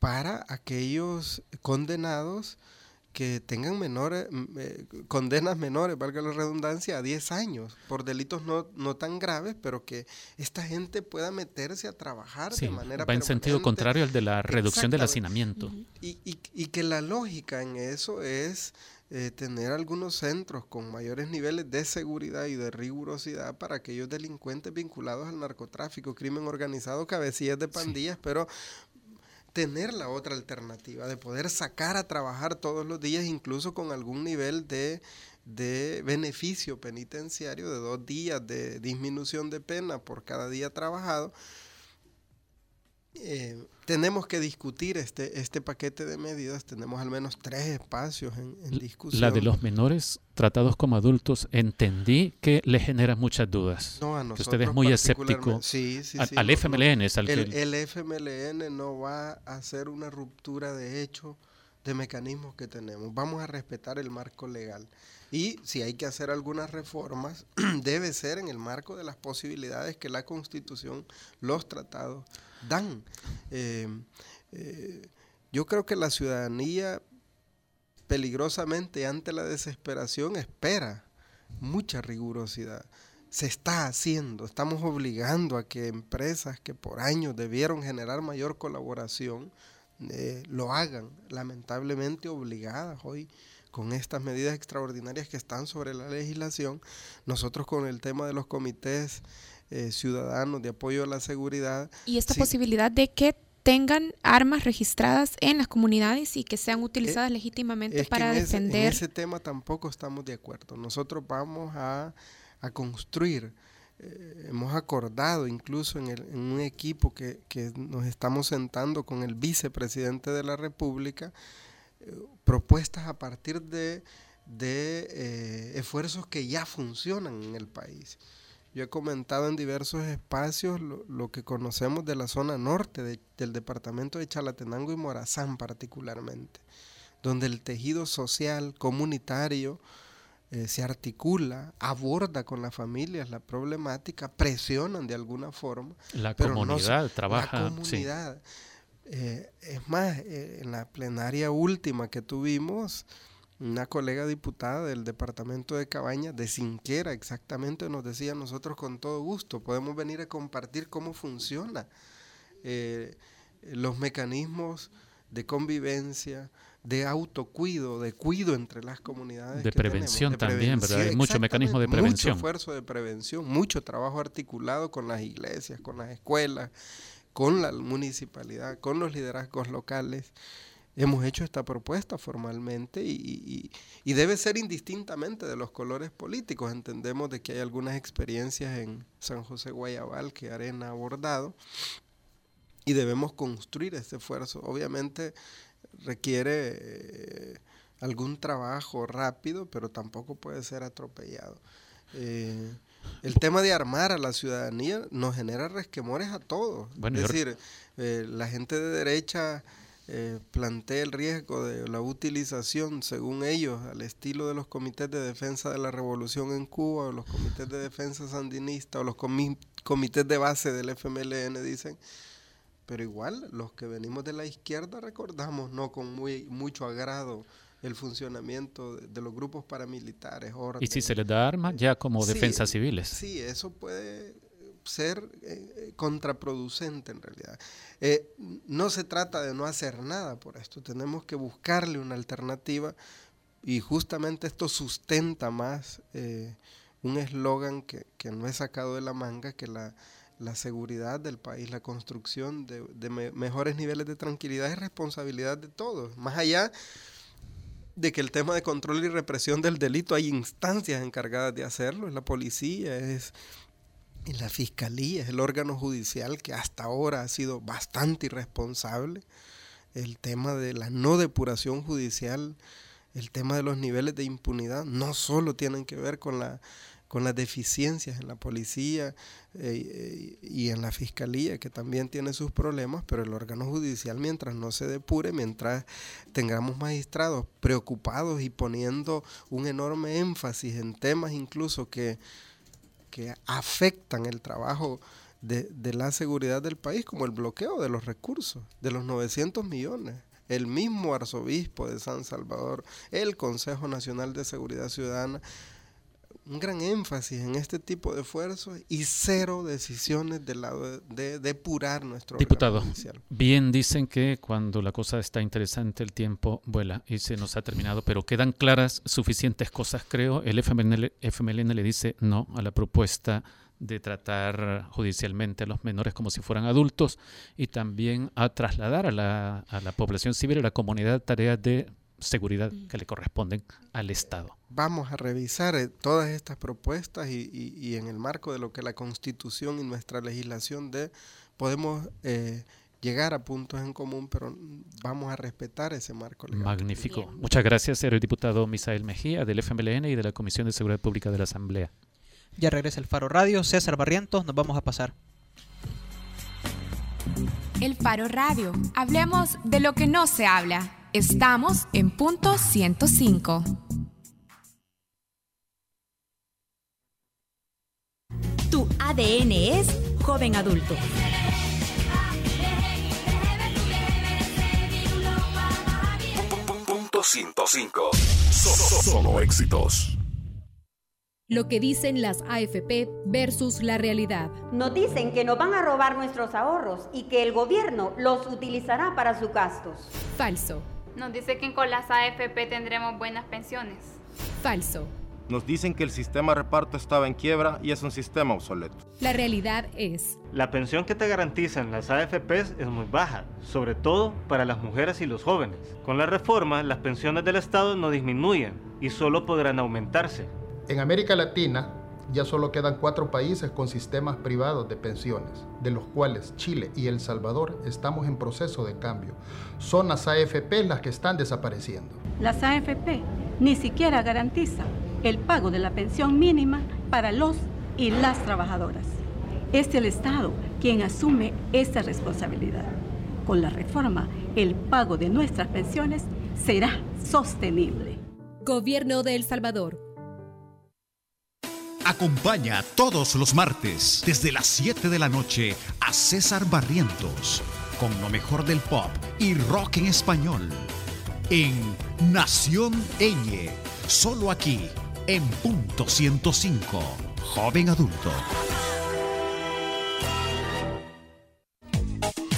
[0.00, 2.58] para aquellos condenados
[3.12, 8.68] que tengan menores, eh, condenas menores, valga la redundancia, a 10 años por delitos no,
[8.76, 10.06] no tan graves, pero que
[10.36, 14.42] esta gente pueda meterse a trabajar de manera va en sentido contrario al de la
[14.42, 15.72] reducción del hacinamiento.
[16.00, 18.72] Y, y, y, que la lógica en eso es
[19.12, 24.72] eh, tener algunos centros con mayores niveles de seguridad y de rigurosidad para aquellos delincuentes
[24.72, 28.46] vinculados al narcotráfico, crimen organizado, cabecillas de pandillas, pero
[29.52, 34.24] tener la otra alternativa, de poder sacar a trabajar todos los días, incluso con algún
[34.24, 35.00] nivel de,
[36.04, 41.32] beneficio penitenciario de dos días de disminución de pena por cada día trabajado,
[43.14, 46.64] eh, tenemos que discutir este, este paquete de medidas.
[46.64, 49.20] Tenemos al menos tres espacios en, discusión.
[49.20, 53.98] La de los menores tratados como adultos, entendí que le genera muchas dudas.
[54.00, 55.60] No, a nosotros usted es muy escéptico.
[55.60, 60.72] Sí, sí, al, FMLN es al el, el FMLN no va a hacer una ruptura
[60.72, 61.36] de hecho
[61.84, 63.14] de mecanismos que tenemos.
[63.14, 64.88] Vamos a respetar el marco legal.
[65.30, 67.46] Y si hay que hacer algunas reformas,
[67.82, 71.06] debe ser en el marco de las posibilidades que la Constitución,
[71.40, 72.24] los tratados
[72.68, 73.04] dan.
[73.50, 73.88] Eh,
[74.52, 75.08] eh,
[75.52, 77.00] yo creo que la ciudadanía
[78.06, 81.04] peligrosamente ante la desesperación espera
[81.60, 82.84] mucha rigurosidad.
[83.28, 89.52] Se está haciendo, estamos obligando a que empresas que por años debieron generar mayor colaboración,
[90.08, 93.28] eh, lo hagan, lamentablemente obligadas hoy
[93.70, 96.80] con estas medidas extraordinarias que están sobre la legislación.
[97.26, 99.22] Nosotros con el tema de los comités
[99.70, 101.90] eh, ciudadanos de apoyo a la seguridad.
[102.06, 107.30] Y esta posibilidad de que tengan armas registradas en las comunidades y que sean utilizadas
[107.30, 108.86] eh, legítimamente para defender.
[108.86, 110.76] en ese tema tampoco estamos de acuerdo.
[110.76, 112.14] Nosotros vamos a,
[112.60, 113.52] a construir,
[114.02, 119.22] eh, hemos acordado incluso en, el, en un equipo que, que, nos estamos sentando con
[119.22, 121.32] el vicepresidente de la República,
[122.44, 124.02] propuestas a partir de,
[124.46, 128.18] de esfuerzos que ya funcionan en el país.
[128.72, 133.02] Yo he comentado en diversos espacios lo, que conocemos de la zona norte
[133.36, 136.60] del departamento de Chalatenango y Morazán particularmente,
[137.20, 139.80] donde el tejido social, comunitario,
[140.52, 145.94] eh, se articula, aborda con las familias la problemática, presionan de alguna forma.
[146.12, 147.60] La comunidad trabaja.
[147.60, 148.42] La comunidad.
[149.04, 153.06] Eh, es más, eh, en la plenaria última que tuvimos,
[153.60, 159.20] una colega diputada del departamento de Cabaña, de Sinquera exactamente, nos decía nosotros con todo
[159.20, 161.86] gusto, podemos venir a compartir cómo funciona
[163.62, 164.90] los mecanismos
[165.30, 166.50] de convivencia,
[166.82, 169.62] de autocuido, de cuido entre las comunidades.
[169.62, 171.00] De prevención también, ¿verdad?
[171.00, 172.32] Hay mucho mecanismo de prevención.
[172.32, 176.70] Mucho esfuerzo de prevención, mucho trabajo articulado con las iglesias, con las escuelas,
[177.32, 180.32] con la municipalidad, con los liderazgos locales
[180.96, 183.70] hemos hecho esta propuesta formalmente y,
[184.04, 186.72] debe ser indistintamente de los colores políticos.
[186.72, 191.54] Entendemos de que hay algunas experiencias en San José Guayabal que Arena ha abordado
[192.84, 194.60] y debemos construir este esfuerzo.
[194.60, 195.34] Obviamente
[196.04, 197.54] requiere eh,
[198.00, 201.56] algún trabajo rápido, pero tampoco puede ser atropellado.
[202.14, 202.72] Eh,
[203.22, 206.88] el tema de armar a la ciudadanía nos genera resquemores a todos.
[206.96, 207.56] es decir,
[207.96, 209.62] eh, la gente de derecha
[210.08, 215.20] eh, plantea el riesgo de la utilización, según ellos, al estilo de los comités de
[215.20, 219.14] defensa de la revolución en Cuba, o los comités de defensa sandinista, o los
[219.84, 221.96] comités de base del FMLN, dicen.
[222.90, 227.46] Pero igual, los que venimos de la izquierda recordamos, no con muy, mucho agrado,
[227.82, 230.52] el funcionamiento de, los grupos paramilitares.
[230.80, 233.08] y si se les da armas, ya como defensas civiles.
[233.08, 234.34] Sí, eso puede
[234.82, 237.60] ser eh, contraproducente en realidad.
[238.00, 238.34] Eh,
[238.66, 242.96] no se trata de no hacer nada por esto, tenemos que buscarle una alternativa
[243.62, 246.56] y justamente esto sustenta más eh,
[247.02, 249.94] un eslogan que, no he sacado de la manga, que la,
[250.40, 256.16] la seguridad del país, la construcción de, mejores niveles de tranquilidad y responsabilidad de todos,
[256.16, 256.72] más allá
[257.94, 262.08] de que el tema de control y represión del delito hay instancias encargadas de hacerlo,
[262.08, 263.34] es la policía, es
[264.38, 269.22] la fiscalía, es el órgano judicial que hasta ahora ha sido bastante irresponsable,
[269.92, 272.56] el tema de la no depuración judicial,
[273.12, 276.62] el tema de los niveles de impunidad, no solo tienen que ver con la
[277.10, 279.16] con las deficiencias en la policía
[279.54, 284.54] eh, y en la fiscalía, que también tiene sus problemas, pero el órgano judicial, mientras
[284.54, 285.86] no se depure, mientras
[286.32, 292.20] tengamos magistrados preocupados y poniendo un enorme énfasis en temas incluso que,
[293.10, 295.00] que afectan el trabajo
[295.42, 299.64] de, de la seguridad del país, como el bloqueo de los recursos, de los 900
[299.64, 300.14] millones.
[300.46, 305.40] El mismo arzobispo de San Salvador, el Consejo Nacional de Seguridad Ciudadana,
[306.50, 312.04] un gran énfasis en este tipo de esfuerzos y cero decisiones del lado de, depurar
[312.04, 312.82] nuestro Diputado,
[313.28, 317.62] bien dicen que cuando la cosa está interesante el tiempo vuela y se nos ha
[317.62, 320.42] terminado, pero quedan claras suficientes cosas, creo.
[320.42, 323.44] El FMLN, FMLN le dice no a la propuesta
[323.78, 327.18] de tratar judicialmente a los menores como si fueran adultos
[327.56, 331.86] y también a trasladar a la, a la población civil, a la comunidad, tareas de
[332.20, 333.62] seguridad que le corresponden
[333.92, 334.56] al Estado.
[334.68, 338.92] Vamos a revisar eh, todas estas propuestas y, en el marco de lo que la
[338.92, 341.10] Constitución y nuestra legislación de
[341.56, 342.64] podemos eh,
[343.00, 344.56] llegar a puntos en común, pero
[345.02, 346.64] vamos a respetar ese marco legal.
[346.64, 347.26] Magnífico.
[347.38, 351.30] Muchas gracias, el diputado Misael Mejía del FMLN y de la Comisión de Seguridad Pública
[351.30, 351.90] de la Asamblea.
[352.56, 355.14] Ya regresa el Faro Radio, César Barrientos, nos vamos a pasar.
[357.80, 358.72] El Faro Radio.
[358.94, 360.99] Hablemos de lo que no se habla.
[361.12, 363.64] Estamos en punto 105.
[368.70, 369.88] Tu ADN es
[370.22, 370.94] joven adulto.
[376.86, 378.10] Punto 105.
[379.02, 380.16] Solo éxitos.
[381.48, 384.48] Lo que dicen las AFP versus la realidad.
[384.70, 389.16] Nos dicen que nos van a robar nuestros ahorros y que el gobierno los utilizará
[389.16, 390.08] para sus gastos.
[390.36, 390.80] Falso.
[391.16, 393.96] Nos dice que con las AFP tendremos buenas pensiones.
[394.62, 395.06] Falso.
[395.48, 398.96] Nos dicen que el sistema reparto estaba en quiebra y es un sistema obsoleto.
[399.20, 400.38] La realidad es...
[400.52, 405.20] La pensión que te garantizan las AFPs es muy baja, sobre todo para las mujeres
[405.20, 405.76] y los jóvenes.
[406.04, 410.48] Con la reforma, las pensiones del Estado no disminuyen y solo podrán aumentarse.
[410.88, 411.99] En América Latina,
[412.32, 415.50] ya solo quedan cuatro países con sistemas privados de pensiones,
[415.82, 419.34] de los cuales Chile y El Salvador estamos en proceso de cambio.
[419.78, 422.14] Son las AFP las que están desapareciendo.
[422.40, 423.22] Las AFP
[423.58, 424.86] ni siquiera garantizan
[425.22, 427.56] el pago de la pensión mínima para los
[427.96, 429.06] y las trabajadoras.
[429.72, 432.84] Es el Estado quien asume esta responsabilidad.
[433.46, 436.24] Con la reforma, el pago de nuestras pensiones
[436.62, 436.90] será
[437.22, 438.18] sostenible.
[438.64, 440.09] Gobierno de El Salvador
[442.10, 447.62] Acompaña todos los martes desde las 7 de la noche a César Barrientos
[448.00, 450.68] con lo mejor del pop y rock en español
[451.50, 451.72] en
[452.32, 453.70] Nación Eñe,
[454.08, 454.88] solo aquí
[455.28, 457.00] en punto 105,
[457.54, 458.32] joven adulto.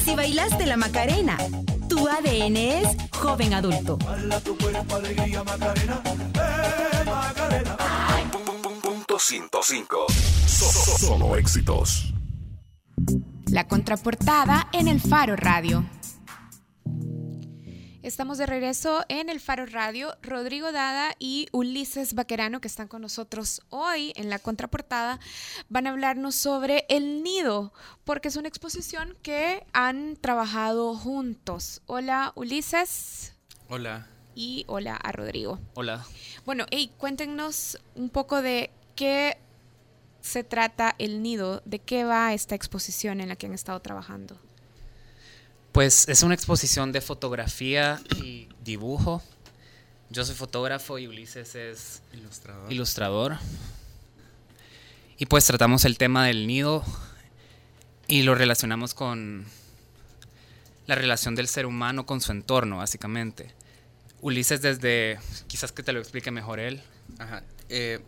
[0.02, 1.36] Si bailaste la Macarena,
[1.90, 3.98] tu ADN es joven adulto.
[4.42, 6.02] tu cuerpo, alegría, Macarena.
[6.06, 7.91] Eh, Macarena.
[9.18, 10.06] 105.
[10.98, 12.12] Solo éxitos.
[13.50, 15.84] La contraportada en el Faro Radio.
[18.02, 20.16] Estamos de regreso en el Faro Radio.
[20.22, 25.20] Rodrigo Dada y Ulises Vaquerano, que están con nosotros hoy en la contraportada,
[25.68, 27.72] van a hablarnos sobre El Nido,
[28.04, 31.82] porque es una exposición que han trabajado juntos.
[31.86, 33.36] Hola, Ulises.
[33.68, 34.08] Hola.
[34.34, 35.60] y hola a Rodrigo.
[35.74, 36.04] Hola.
[36.46, 39.38] Bueno, hey, cuéntenos un poco de qué
[40.20, 44.38] se trata el nido, de qué va esta exposición en la que han estado trabajando.
[45.72, 49.22] Pues es una exposición de fotografía y dibujo.
[50.10, 52.72] Yo soy fotógrafo y Ulises es ilustrador.
[52.72, 53.38] ilustrador.
[55.18, 56.84] Y pues tratamos el tema del nido
[58.06, 59.46] y lo relacionamos con
[60.86, 63.54] la relación del ser humano con su entorno, básicamente.
[64.20, 66.82] Ulises desde, quizás que te lo explique mejor él.
[67.18, 67.42] Ajá.
[67.70, 68.00] Eh,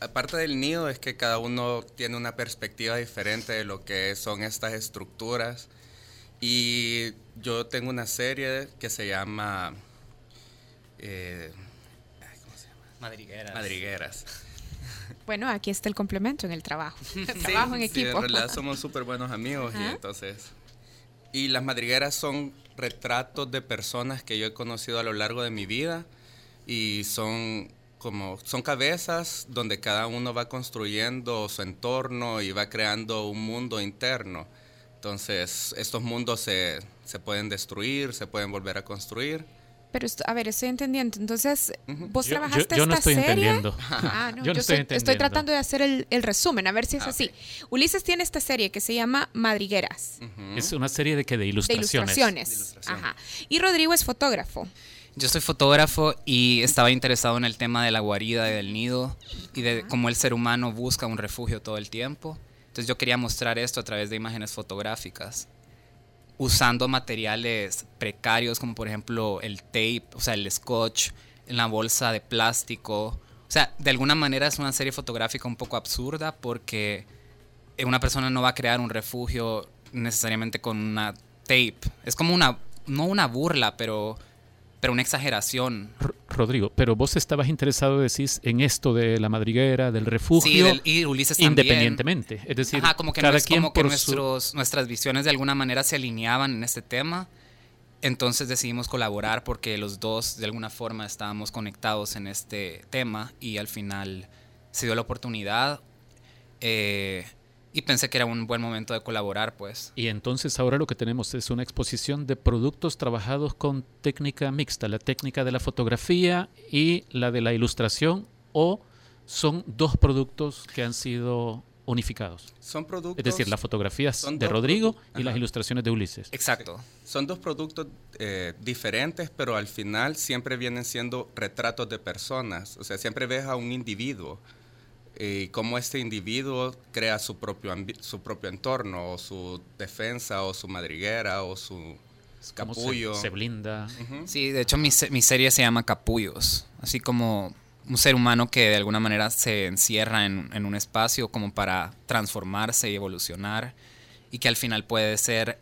[0.00, 4.42] aparte del nido es que cada uno tiene una perspectiva diferente de lo que son
[4.42, 5.68] estas estructuras.
[6.40, 9.74] Y yo tengo una serie que se llama...
[10.98, 11.52] Eh,
[12.44, 12.80] ¿Cómo se llama?
[13.00, 13.54] Madrigueras.
[13.54, 14.24] Madrigueras.
[15.26, 16.96] Bueno, aquí está el complemento en el trabajo.
[17.42, 18.10] trabajo en equipo.
[18.10, 20.52] Sí, en realidad somos súper buenos amigos y entonces...
[21.32, 25.50] Y las madrigueras son retratos de personas que yo he conocido a lo largo de
[25.50, 26.06] mi vida
[26.66, 33.28] y son como son cabezas donde cada uno va construyendo su entorno y va creando
[33.28, 34.46] un mundo interno.
[34.94, 39.44] Entonces, estos mundos se, se pueden destruir, se pueden volver a construir.
[39.90, 41.18] Pero, a ver, estoy entendiendo.
[41.18, 43.48] Entonces, vos trabajaste yo, yo no esta estoy serie.
[43.48, 43.76] Entendiendo.
[43.80, 46.98] Ah, no, yo no estoy, estoy, tratando de hacer el, el, resumen, a ver si
[46.98, 47.30] es Ah, así.
[47.70, 50.18] Ulises tiene esta serie que se llama Madrigueras.
[50.56, 52.14] Es una serie de que de ilustraciones.
[52.14, 52.76] De ilustraciones.
[52.86, 53.16] Ajá.
[53.48, 54.68] Y Rodrigo es fotógrafo.
[55.18, 59.16] Yo soy fotógrafo y estaba interesado en el tema de la guarida y del nido
[59.52, 62.38] y de cómo el ser humano busca un refugio todo el tiempo.
[62.68, 65.48] Entonces yo quería mostrar esto a través de imágenes fotográficas,
[66.36, 71.10] usando materiales precarios como por ejemplo el tape, o sea, el scotch,
[71.48, 73.06] la bolsa de plástico.
[73.06, 77.06] O sea, de alguna manera es una serie fotográfica un poco absurda porque
[77.84, 81.12] una persona no va a crear un refugio necesariamente con una
[81.42, 81.78] tape.
[82.04, 84.16] Es como una, no una burla, pero
[84.80, 85.90] pero una exageración.
[86.28, 90.80] Rodrigo, pero vos estabas interesado, decís, en esto de la madriguera, del refugio, sí, del,
[90.84, 91.52] y Ulises también.
[91.52, 92.40] independientemente.
[92.46, 94.56] Es decir, Ajá, como que, cada no es quien como que nuestros, su...
[94.56, 97.28] nuestras visiones de alguna manera se alineaban en este tema.
[98.00, 103.58] Entonces decidimos colaborar porque los dos de alguna forma estábamos conectados en este tema y
[103.58, 104.28] al final
[104.70, 105.80] se dio la oportunidad.
[106.60, 107.26] Eh,
[107.78, 109.92] y pensé que era un buen momento de colaborar, pues.
[109.94, 114.88] Y entonces ahora lo que tenemos es una exposición de productos trabajados con técnica mixta,
[114.88, 118.80] la técnica de la fotografía y la de la ilustración, o
[119.26, 122.52] son dos productos que han sido unificados.
[122.58, 123.18] Son productos.
[123.18, 126.30] Es decir, las fotografías de Rodrigo y las ilustraciones de Ulises.
[126.32, 126.80] Exacto.
[127.04, 127.86] Son dos productos
[128.18, 132.76] eh, diferentes, pero al final siempre vienen siendo retratos de personas.
[132.76, 134.40] O sea, siempre ves a un individuo
[135.18, 140.68] y cómo este individuo crea su propio, su propio entorno, o su defensa, o su
[140.68, 141.96] madriguera, o su
[142.54, 143.14] capullo.
[143.14, 143.88] Se, se, blinda.
[143.98, 144.26] Uh -huh.
[144.26, 147.52] Sí, de hecho mi, mi, serie se llama Capullos, así como
[147.88, 151.92] un ser humano que de alguna manera se encierra en, en un espacio como para
[152.06, 153.74] transformarse y evolucionar,
[154.30, 155.58] y que al final puede ser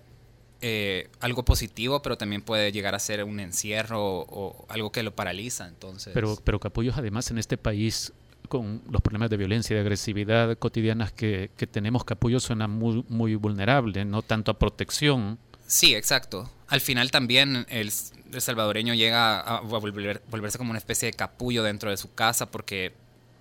[0.60, 5.02] eh, algo positivo, pero también puede llegar a ser un encierro o, o algo que
[5.02, 5.66] lo paraliza.
[5.66, 6.12] Entonces.
[6.12, 8.12] Pero, pero Capullos además en este país
[8.46, 13.04] con los problemas de violencia y de agresividad cotidianas que, que tenemos, Capullo suena muy,
[13.08, 15.38] muy vulnerable, no tanto a protección.
[15.66, 16.50] Sí, exacto.
[16.68, 17.92] Al final también el,
[18.32, 22.14] el salvadoreño llega a, a volver, volverse como una especie de capullo dentro de su
[22.14, 22.92] casa porque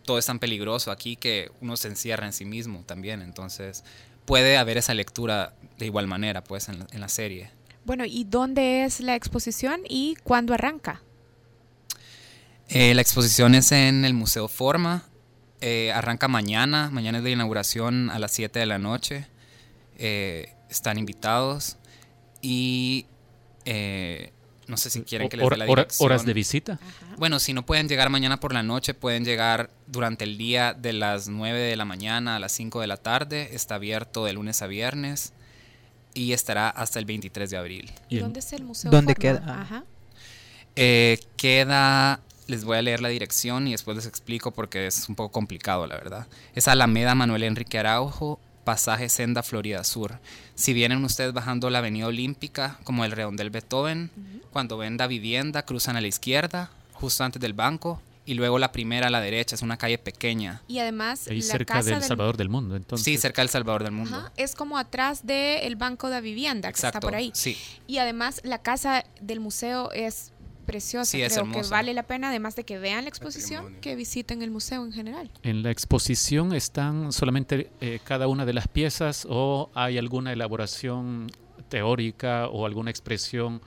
[0.05, 3.21] todo es tan peligroso aquí que uno se encierra en sí mismo también.
[3.21, 3.83] Entonces
[4.25, 7.51] puede haber esa lectura de igual manera pues en la, en la serie.
[7.85, 11.01] Bueno, ¿y dónde es la exposición y cuándo arranca?
[12.69, 15.03] Eh, la exposición es en el Museo Forma.
[15.61, 16.89] Eh, arranca mañana.
[16.91, 19.27] Mañana es la inauguración a las 7 de la noche.
[19.97, 21.77] Eh, están invitados.
[22.41, 23.05] Y
[24.67, 26.05] no sé si quieren que les dé la dirección.
[26.05, 26.73] ¿Horas de visita?
[26.73, 27.15] Ajá.
[27.17, 30.93] Bueno, si no pueden llegar mañana por la noche, pueden llegar durante el día de
[30.93, 33.49] las 9 de la mañana a las 5 de la tarde.
[33.53, 35.33] Está abierto de lunes a viernes.
[36.13, 37.91] Y estará hasta el 23 de abril.
[38.09, 39.39] ¿Y dónde es el Museo ¿Dónde Forma?
[39.39, 39.61] queda?
[39.61, 39.83] Ajá.
[41.35, 45.31] queda les voy a leer la dirección y después les explico porque es un poco
[45.31, 46.27] complicado, la verdad.
[46.53, 50.19] Es Alameda Manuel Enrique Araujo, pasaje Senda Florida Sur.
[50.55, 54.41] Si vienen ustedes bajando la Avenida Olímpica, como el redondel Beethoven, uh -huh.
[54.51, 58.71] cuando ven la vivienda, cruzan a la izquierda, justo antes del banco, y luego la
[58.71, 60.61] primera a la derecha, es una calle pequeña.
[60.67, 63.05] Y además, Ahí la cerca casa del Salvador del Mundo, entonces.
[63.05, 64.17] Sí, cerca del Salvador del Mundo.
[64.17, 67.31] Ajá, es como atrás del Banco de Vivienda, que Exacto, está por ahí.
[67.35, 67.55] Sí.
[67.85, 70.31] Y además, la casa del museo es
[70.65, 71.11] preciosa.
[71.11, 74.41] Sí, es Creo que vale la pena, además de que vean la exposición, que visiten
[74.41, 75.31] el museo en general.
[75.43, 81.31] ¿En la exposición están solamente eh, cada una de las piezas o hay alguna elaboración
[81.69, 83.61] teórica o alguna expresión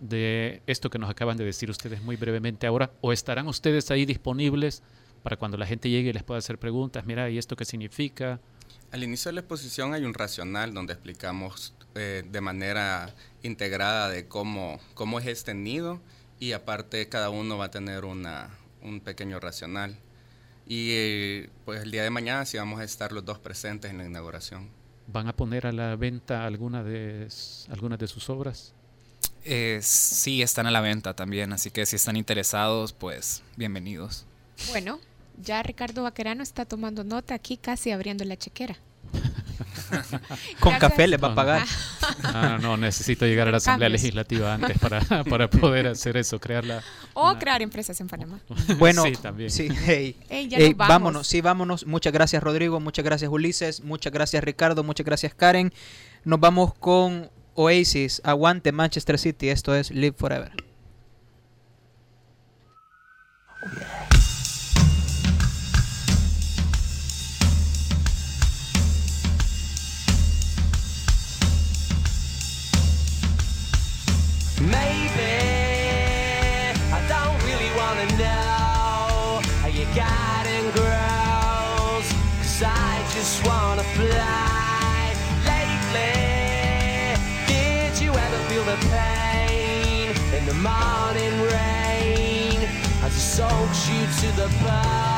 [0.00, 2.90] de esto que nos acaban de decir ustedes muy brevemente ahora?
[3.00, 4.82] ¿O estarán ustedes ahí disponibles
[5.22, 7.06] para cuando la gente llegue y les pueda hacer preguntas?
[7.06, 8.40] Mira, ¿y esto qué significa?
[8.90, 14.26] Al inicio de la exposición hay un racional donde explicamos eh, de manera integrada de
[14.28, 16.00] cómo, cómo es este nido
[16.40, 18.50] y aparte cada uno va a tener una,
[18.82, 19.96] un pequeño racional.
[20.66, 23.98] Y eh, pues el día de mañana sí vamos a estar los dos presentes en
[23.98, 24.68] la inauguración.
[25.06, 27.28] ¿Van a poner a la venta alguna de,
[27.70, 28.74] algunas de sus obras?
[29.44, 34.26] Eh, sí, están a la venta también, así que si están interesados, pues bienvenidos.
[34.68, 35.00] Bueno,
[35.40, 38.76] ya Ricardo Vaquerano está tomando nota aquí, casi abriendo la chequera.
[40.60, 41.66] Con café les va a pagar.
[42.24, 46.82] Ah, no, necesito llegar a la Asamblea Legislativa antes para, para poder hacer eso, crearla.
[47.14, 48.40] O crear empresas en Panamá.
[48.78, 49.50] Bueno, sí, también.
[49.50, 50.16] Sí, hey,
[50.76, 51.86] vámonos, sí, vámonos.
[51.86, 52.80] Muchas gracias, Rodrigo.
[52.80, 53.82] Muchas gracias, Ulises.
[53.82, 54.82] Muchas gracias, Ricardo.
[54.84, 55.72] Muchas gracias, Karen.
[56.24, 58.20] Nos vamos con Oasis.
[58.24, 59.48] Aguante Manchester City.
[59.48, 60.52] Esto es Live Forever.
[63.60, 63.97] Maybe
[93.38, 95.17] soaks you to the bone?